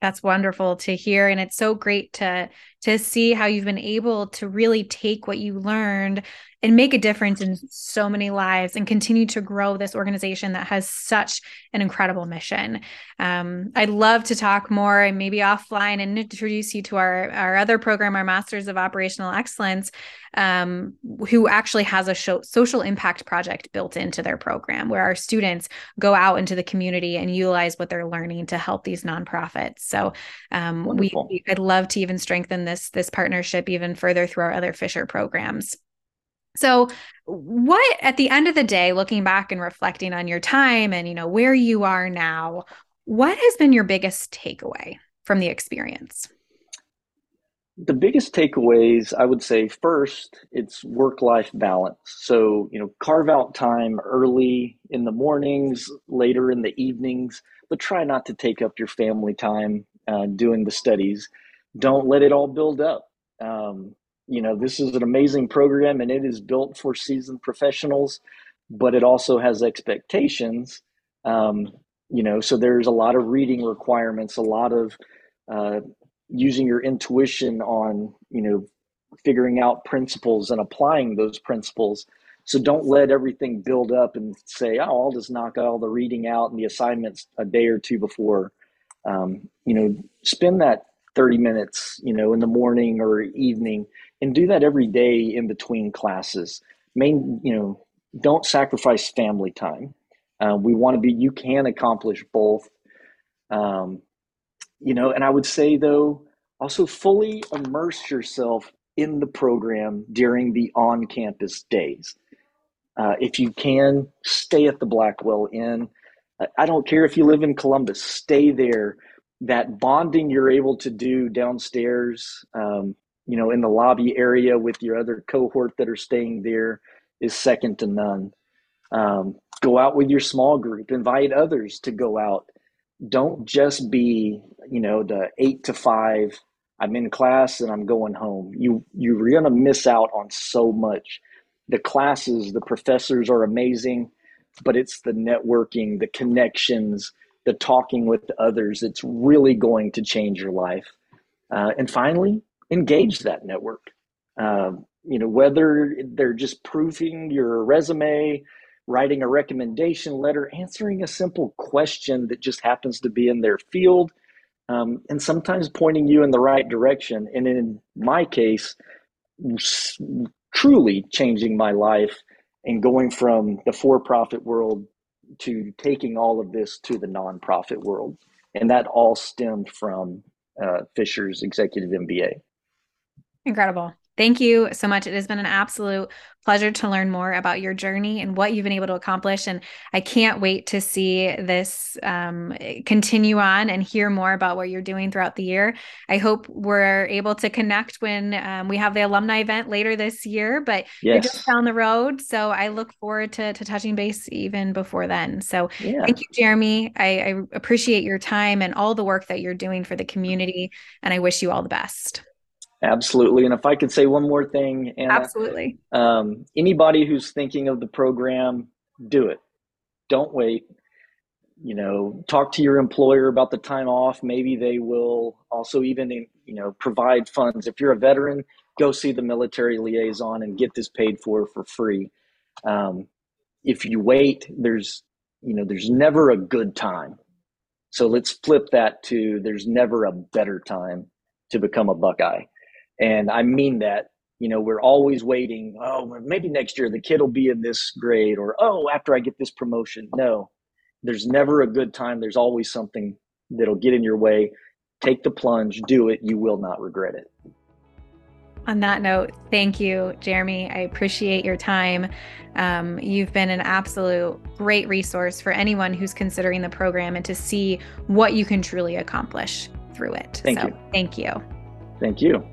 That's 0.00 0.22
wonderful 0.22 0.76
to 0.76 0.94
hear 0.94 1.28
and 1.28 1.40
it's 1.40 1.56
so 1.56 1.74
great 1.74 2.12
to 2.14 2.48
to 2.82 2.98
see 2.98 3.32
how 3.32 3.46
you've 3.46 3.64
been 3.64 3.78
able 3.78 4.28
to 4.28 4.48
really 4.48 4.84
take 4.84 5.26
what 5.26 5.38
you 5.38 5.58
learned 5.58 6.22
and 6.60 6.74
make 6.74 6.92
a 6.92 6.98
difference 6.98 7.40
in 7.40 7.56
so 7.68 8.08
many 8.08 8.30
lives 8.30 8.74
and 8.74 8.86
continue 8.86 9.26
to 9.26 9.40
grow 9.40 9.76
this 9.76 9.94
organization 9.94 10.52
that 10.52 10.66
has 10.66 10.88
such 10.88 11.40
an 11.72 11.80
incredible 11.80 12.26
mission. 12.26 12.80
Um, 13.20 13.70
I'd 13.76 13.90
love 13.90 14.24
to 14.24 14.34
talk 14.34 14.68
more 14.68 15.00
and 15.00 15.18
maybe 15.18 15.38
offline 15.38 16.00
and 16.00 16.18
introduce 16.18 16.74
you 16.74 16.82
to 16.84 16.96
our, 16.96 17.30
our 17.30 17.56
other 17.56 17.78
program, 17.78 18.16
our 18.16 18.24
Masters 18.24 18.66
of 18.66 18.76
Operational 18.76 19.32
Excellence, 19.32 19.92
um, 20.34 20.94
who 21.28 21.46
actually 21.46 21.84
has 21.84 22.08
a 22.08 22.14
show, 22.14 22.42
social 22.42 22.82
impact 22.82 23.24
project 23.24 23.70
built 23.72 23.96
into 23.96 24.22
their 24.22 24.36
program 24.36 24.88
where 24.88 25.02
our 25.02 25.14
students 25.14 25.68
go 26.00 26.12
out 26.12 26.38
into 26.38 26.56
the 26.56 26.62
community 26.62 27.16
and 27.16 27.34
utilize 27.34 27.78
what 27.78 27.88
they're 27.88 28.08
learning 28.08 28.46
to 28.46 28.58
help 28.58 28.82
these 28.82 29.04
nonprofits. 29.04 29.80
So 29.80 30.12
um, 30.50 30.84
we, 30.96 31.12
I'd 31.48 31.58
love 31.58 31.86
to 31.88 32.00
even 32.00 32.18
strengthen 32.18 32.64
this, 32.68 32.90
this 32.90 33.10
partnership 33.10 33.68
even 33.68 33.94
further 33.94 34.26
through 34.26 34.44
our 34.44 34.52
other 34.52 34.72
Fisher 34.72 35.06
programs. 35.06 35.76
So, 36.56 36.88
what 37.24 37.96
at 38.00 38.16
the 38.16 38.30
end 38.30 38.48
of 38.48 38.54
the 38.54 38.64
day, 38.64 38.92
looking 38.92 39.22
back 39.22 39.52
and 39.52 39.60
reflecting 39.60 40.12
on 40.12 40.26
your 40.26 40.40
time 40.40 40.92
and 40.92 41.06
you 41.06 41.14
know 41.14 41.28
where 41.28 41.54
you 41.54 41.84
are 41.84 42.10
now, 42.10 42.64
what 43.04 43.38
has 43.38 43.56
been 43.56 43.72
your 43.72 43.84
biggest 43.84 44.32
takeaway 44.32 44.96
from 45.24 45.38
the 45.38 45.46
experience? 45.46 46.28
The 47.76 47.94
biggest 47.94 48.34
takeaways, 48.34 49.14
I 49.14 49.24
would 49.24 49.42
say, 49.42 49.68
first, 49.68 50.44
it's 50.50 50.82
work 50.82 51.22
life 51.22 51.50
balance. 51.54 51.98
So, 52.04 52.68
you 52.72 52.80
know, 52.80 52.92
carve 52.98 53.28
out 53.28 53.54
time 53.54 54.00
early 54.00 54.78
in 54.90 55.04
the 55.04 55.12
mornings, 55.12 55.88
later 56.08 56.50
in 56.50 56.62
the 56.62 56.74
evenings, 56.76 57.40
but 57.70 57.78
try 57.78 58.02
not 58.02 58.26
to 58.26 58.34
take 58.34 58.62
up 58.62 58.80
your 58.80 58.88
family 58.88 59.32
time 59.32 59.86
uh, 60.08 60.26
doing 60.26 60.64
the 60.64 60.72
studies. 60.72 61.28
Don't 61.78 62.06
let 62.06 62.22
it 62.22 62.32
all 62.32 62.48
build 62.48 62.80
up. 62.80 63.08
Um, 63.40 63.94
you 64.26 64.42
know, 64.42 64.56
this 64.56 64.78
is 64.80 64.94
an 64.94 65.02
amazing 65.02 65.48
program 65.48 66.00
and 66.00 66.10
it 66.10 66.24
is 66.24 66.40
built 66.40 66.76
for 66.76 66.94
seasoned 66.94 67.42
professionals, 67.42 68.20
but 68.70 68.94
it 68.94 69.02
also 69.02 69.38
has 69.38 69.62
expectations. 69.62 70.82
Um, 71.24 71.72
you 72.10 72.22
know, 72.22 72.40
so 72.40 72.56
there's 72.56 72.86
a 72.86 72.92
lot 72.92 73.16
of 73.16 73.26
reading 73.26 73.64
requirements, 73.64 74.36
a 74.36 74.42
lot 74.42 74.72
of 74.72 74.96
uh, 75.50 75.80
using 76.28 76.66
your 76.66 76.82
intuition 76.82 77.62
on, 77.62 78.14
you 78.30 78.42
know, 78.42 78.66
figuring 79.24 79.60
out 79.60 79.84
principles 79.84 80.50
and 80.50 80.60
applying 80.60 81.16
those 81.16 81.38
principles. 81.38 82.06
So 82.44 82.58
don't 82.58 82.86
let 82.86 83.10
everything 83.10 83.62
build 83.62 83.92
up 83.92 84.16
and 84.16 84.34
say, 84.46 84.78
oh, 84.78 85.04
I'll 85.04 85.12
just 85.12 85.30
knock 85.30 85.58
all 85.58 85.78
the 85.78 85.88
reading 85.88 86.26
out 86.26 86.50
and 86.50 86.58
the 86.58 86.64
assignments 86.64 87.26
a 87.38 87.44
day 87.44 87.66
or 87.66 87.78
two 87.78 87.98
before. 87.98 88.52
Um, 89.04 89.48
you 89.64 89.74
know, 89.74 89.96
spend 90.24 90.60
that 90.60 90.84
30 91.18 91.38
minutes, 91.38 92.00
you 92.04 92.14
know, 92.14 92.32
in 92.32 92.38
the 92.38 92.46
morning 92.46 93.00
or 93.00 93.20
evening 93.22 93.86
and 94.22 94.36
do 94.36 94.46
that 94.46 94.62
every 94.62 94.86
day 94.86 95.18
in 95.34 95.48
between 95.48 95.90
classes. 95.90 96.62
Main, 96.94 97.40
you 97.42 97.56
know, 97.56 97.84
don't 98.20 98.46
sacrifice 98.46 99.10
family 99.10 99.50
time. 99.50 99.94
Uh, 100.40 100.56
we 100.56 100.76
want 100.76 100.94
to 100.94 101.00
be. 101.00 101.12
You 101.12 101.32
can 101.32 101.66
accomplish 101.66 102.24
both. 102.32 102.68
Um, 103.50 104.00
you 104.80 104.94
know, 104.94 105.10
and 105.10 105.24
I 105.24 105.30
would 105.30 105.44
say 105.44 105.76
though, 105.76 106.22
also 106.60 106.86
fully 106.86 107.42
immerse 107.52 108.08
yourself 108.12 108.72
in 108.96 109.18
the 109.18 109.26
program 109.26 110.06
during 110.12 110.52
the 110.52 110.70
on-campus 110.76 111.64
days. 111.64 112.14
Uh, 112.96 113.14
if 113.20 113.40
you 113.40 113.50
can, 113.52 114.06
stay 114.24 114.68
at 114.68 114.78
the 114.78 114.86
Blackwell 114.86 115.48
Inn. 115.52 115.88
I 116.56 116.66
don't 116.66 116.86
care 116.86 117.04
if 117.04 117.16
you 117.16 117.24
live 117.24 117.42
in 117.42 117.56
Columbus, 117.56 118.00
stay 118.00 118.52
there. 118.52 118.96
That 119.42 119.78
bonding 119.78 120.30
you're 120.30 120.50
able 120.50 120.76
to 120.78 120.90
do 120.90 121.28
downstairs, 121.28 122.44
um, 122.54 122.96
you 123.26 123.36
know, 123.36 123.50
in 123.50 123.60
the 123.60 123.68
lobby 123.68 124.16
area 124.16 124.58
with 124.58 124.82
your 124.82 124.98
other 124.98 125.24
cohort 125.28 125.72
that 125.78 125.88
are 125.88 125.96
staying 125.96 126.42
there 126.42 126.80
is 127.20 127.34
second 127.34 127.78
to 127.80 127.86
none. 127.86 128.32
Um, 128.90 129.36
go 129.60 129.78
out 129.78 129.96
with 129.96 130.08
your 130.10 130.20
small 130.20 130.58
group, 130.58 130.90
invite 130.90 131.32
others 131.32 131.78
to 131.80 131.92
go 131.92 132.18
out. 132.18 132.46
Don't 133.08 133.44
just 133.44 133.90
be, 133.90 134.40
you 134.70 134.80
know, 134.80 135.02
the 135.02 135.28
eight 135.38 135.64
to 135.64 135.74
five. 135.74 136.38
I'm 136.80 136.96
in 136.96 137.10
class 137.10 137.60
and 137.60 137.70
I'm 137.70 137.86
going 137.86 138.14
home. 138.14 138.52
You 138.56 138.84
you're 138.94 139.30
gonna 139.30 139.50
miss 139.50 139.86
out 139.86 140.10
on 140.14 140.30
so 140.30 140.72
much. 140.72 141.20
The 141.68 141.78
classes, 141.78 142.52
the 142.52 142.60
professors 142.60 143.28
are 143.30 143.42
amazing, 143.44 144.10
but 144.64 144.76
it's 144.76 145.00
the 145.02 145.12
networking, 145.12 146.00
the 146.00 146.06
connections, 146.08 147.12
the 147.48 147.54
talking 147.54 148.04
with 148.04 148.30
others. 148.38 148.82
It's 148.82 149.02
really 149.02 149.54
going 149.54 149.92
to 149.92 150.02
change 150.02 150.38
your 150.38 150.52
life. 150.52 150.84
Uh, 151.50 151.70
and 151.78 151.90
finally, 151.90 152.42
engage 152.70 153.20
that 153.20 153.46
network. 153.46 153.80
Um, 154.38 154.84
you 155.02 155.18
know, 155.18 155.28
whether 155.28 155.96
they're 156.12 156.34
just 156.34 156.62
proofing 156.62 157.30
your 157.30 157.64
resume, 157.64 158.42
writing 158.86 159.22
a 159.22 159.28
recommendation 159.28 160.12
letter, 160.12 160.50
answering 160.54 161.02
a 161.02 161.06
simple 161.06 161.54
question 161.56 162.28
that 162.28 162.40
just 162.40 162.60
happens 162.60 163.00
to 163.00 163.08
be 163.08 163.28
in 163.28 163.40
their 163.40 163.56
field, 163.72 164.12
um, 164.68 165.00
and 165.08 165.22
sometimes 165.22 165.70
pointing 165.70 166.06
you 166.06 166.22
in 166.22 166.30
the 166.30 166.38
right 166.38 166.68
direction. 166.68 167.28
And 167.34 167.48
in 167.48 167.80
my 167.96 168.26
case, 168.26 168.76
truly 170.54 171.06
changing 171.10 171.56
my 171.56 171.70
life 171.70 172.18
and 172.66 172.82
going 172.82 173.10
from 173.10 173.60
the 173.64 173.72
for 173.72 173.98
profit 174.00 174.42
world 174.44 174.84
to 175.38 175.72
taking 175.78 176.16
all 176.16 176.40
of 176.40 176.52
this 176.52 176.78
to 176.80 176.98
the 176.98 177.06
nonprofit 177.06 177.78
world. 177.78 178.16
And 178.54 178.70
that 178.70 178.86
all 178.86 179.14
stemmed 179.14 179.70
from 179.70 180.22
uh, 180.62 180.80
Fisher's 180.96 181.42
executive 181.42 181.90
MBA. 181.90 182.40
Incredible. 183.44 183.92
Thank 184.18 184.40
you 184.40 184.68
so 184.72 184.88
much. 184.88 185.06
It 185.06 185.14
has 185.14 185.28
been 185.28 185.38
an 185.38 185.46
absolute 185.46 186.10
pleasure 186.44 186.72
to 186.72 186.88
learn 186.88 187.08
more 187.08 187.32
about 187.32 187.60
your 187.60 187.72
journey 187.72 188.20
and 188.20 188.36
what 188.36 188.52
you've 188.52 188.64
been 188.64 188.72
able 188.72 188.88
to 188.88 188.94
accomplish. 188.94 189.46
And 189.46 189.60
I 189.92 190.00
can't 190.00 190.40
wait 190.40 190.66
to 190.68 190.80
see 190.80 191.26
this 191.36 191.96
um, 192.02 192.52
continue 192.84 193.38
on 193.38 193.70
and 193.70 193.80
hear 193.80 194.10
more 194.10 194.32
about 194.32 194.56
what 194.56 194.70
you're 194.70 194.82
doing 194.82 195.12
throughout 195.12 195.36
the 195.36 195.44
year. 195.44 195.76
I 196.08 196.18
hope 196.18 196.48
we're 196.48 197.06
able 197.06 197.36
to 197.36 197.48
connect 197.48 197.96
when 197.96 198.34
um, 198.34 198.66
we 198.66 198.76
have 198.78 198.92
the 198.92 199.02
alumni 199.02 199.38
event 199.38 199.68
later 199.68 199.94
this 199.94 200.26
year, 200.26 200.62
but 200.62 200.86
yes. 201.00 201.12
you're 201.12 201.20
just 201.20 201.46
down 201.46 201.64
the 201.64 201.74
road. 201.74 202.20
So 202.20 202.50
I 202.50 202.68
look 202.68 202.92
forward 202.94 203.34
to, 203.34 203.52
to 203.52 203.64
touching 203.64 203.94
base 203.94 204.28
even 204.32 204.72
before 204.72 205.06
then. 205.06 205.42
So 205.42 205.70
yeah. 205.78 206.00
thank 206.04 206.18
you, 206.18 206.26
Jeremy. 206.32 206.92
I, 206.96 207.20
I 207.20 207.34
appreciate 207.52 208.02
your 208.02 208.18
time 208.18 208.62
and 208.62 208.74
all 208.74 208.96
the 208.96 209.04
work 209.04 209.28
that 209.28 209.40
you're 209.40 209.54
doing 209.54 209.84
for 209.84 209.94
the 209.94 210.04
community. 210.04 210.72
And 211.04 211.14
I 211.14 211.20
wish 211.20 211.40
you 211.40 211.52
all 211.52 211.62
the 211.62 211.68
best. 211.68 212.22
Absolutely. 212.82 213.44
And 213.44 213.52
if 213.52 213.66
I 213.66 213.74
could 213.74 213.90
say 213.90 214.06
one 214.06 214.22
more 214.22 214.44
thing, 214.44 214.94
Anna, 214.96 215.12
absolutely. 215.12 215.78
Um, 215.92 216.46
anybody 216.56 217.06
who's 217.06 217.32
thinking 217.32 217.68
of 217.68 217.80
the 217.80 217.88
program, 217.88 218.68
do 219.08 219.28
it. 219.28 219.38
Don't 220.08 220.32
wait. 220.32 220.64
You 221.62 221.74
know, 221.74 222.24
talk 222.28 222.52
to 222.52 222.62
your 222.62 222.78
employer 222.78 223.26
about 223.26 223.50
the 223.50 223.58
time 223.58 223.88
off. 223.88 224.22
Maybe 224.22 224.54
they 224.54 224.78
will 224.78 225.38
also 225.50 225.82
even, 225.82 226.10
you 226.44 226.54
know, 226.54 226.76
provide 226.78 227.28
funds. 227.28 227.66
If 227.66 227.80
you're 227.80 227.92
a 227.92 227.98
veteran, 227.98 228.44
go 228.78 228.92
see 228.92 229.10
the 229.10 229.22
military 229.22 229.78
liaison 229.78 230.44
and 230.44 230.56
get 230.56 230.72
this 230.74 230.88
paid 230.88 231.18
for 231.24 231.48
for 231.52 231.64
free. 231.64 232.12
Um, 232.64 233.08
if 233.64 233.84
you 233.84 233.98
wait, 233.98 234.46
there's, 234.56 235.02
you 235.42 235.52
know, 235.52 235.64
there's 235.64 235.90
never 235.90 236.30
a 236.30 236.36
good 236.36 236.76
time. 236.76 237.18
So 237.90 238.06
let's 238.06 238.30
flip 238.30 238.68
that 238.70 239.02
to 239.04 239.40
there's 239.42 239.66
never 239.66 240.04
a 240.04 240.12
better 240.12 240.60
time 240.60 241.10
to 241.50 241.58
become 241.58 241.88
a 241.88 241.94
Buckeye. 241.94 242.42
And 243.00 243.30
I 243.30 243.42
mean 243.42 243.78
that, 243.80 244.06
you 244.38 244.48
know, 244.48 244.60
we're 244.60 244.80
always 244.80 245.24
waiting. 245.24 245.76
Oh, 245.82 246.06
maybe 246.22 246.48
next 246.48 246.78
year 246.78 246.90
the 246.90 247.00
kid 247.00 247.20
will 247.20 247.28
be 247.28 247.48
in 247.48 247.60
this 247.60 247.90
grade, 247.92 248.38
or 248.38 248.56
oh, 248.58 248.88
after 248.92 249.14
I 249.14 249.20
get 249.20 249.38
this 249.38 249.50
promotion. 249.50 250.08
No, 250.14 250.50
there's 251.02 251.26
never 251.26 251.62
a 251.62 251.66
good 251.66 251.94
time. 251.94 252.20
There's 252.20 252.36
always 252.36 252.72
something 252.72 253.16
that'll 253.50 253.74
get 253.74 253.94
in 253.94 254.02
your 254.02 254.16
way. 254.16 254.52
Take 255.00 255.22
the 255.22 255.30
plunge, 255.30 255.80
do 255.86 256.08
it. 256.08 256.20
You 256.22 256.38
will 256.38 256.58
not 256.58 256.80
regret 256.80 257.14
it. 257.14 257.52
On 258.66 258.80
that 258.80 259.00
note, 259.00 259.30
thank 259.50 259.80
you, 259.80 260.14
Jeremy. 260.20 260.70
I 260.70 260.80
appreciate 260.80 261.44
your 261.44 261.56
time. 261.56 262.10
Um, 262.56 262.98
you've 262.98 263.32
been 263.32 263.48
an 263.48 263.62
absolute 263.62 264.38
great 264.58 264.86
resource 264.88 265.40
for 265.40 265.52
anyone 265.52 265.94
who's 265.94 266.12
considering 266.12 266.60
the 266.60 266.68
program 266.68 267.16
and 267.16 267.24
to 267.24 267.34
see 267.34 267.78
what 268.08 268.34
you 268.34 268.44
can 268.44 268.60
truly 268.60 268.96
accomplish 268.96 269.70
through 269.94 270.14
it. 270.14 270.42
Thank 270.44 270.60
so, 270.60 270.66
you. 270.66 270.76
Thank 270.92 271.16
you. 271.16 271.32
Thank 271.98 272.20
you. 272.20 272.46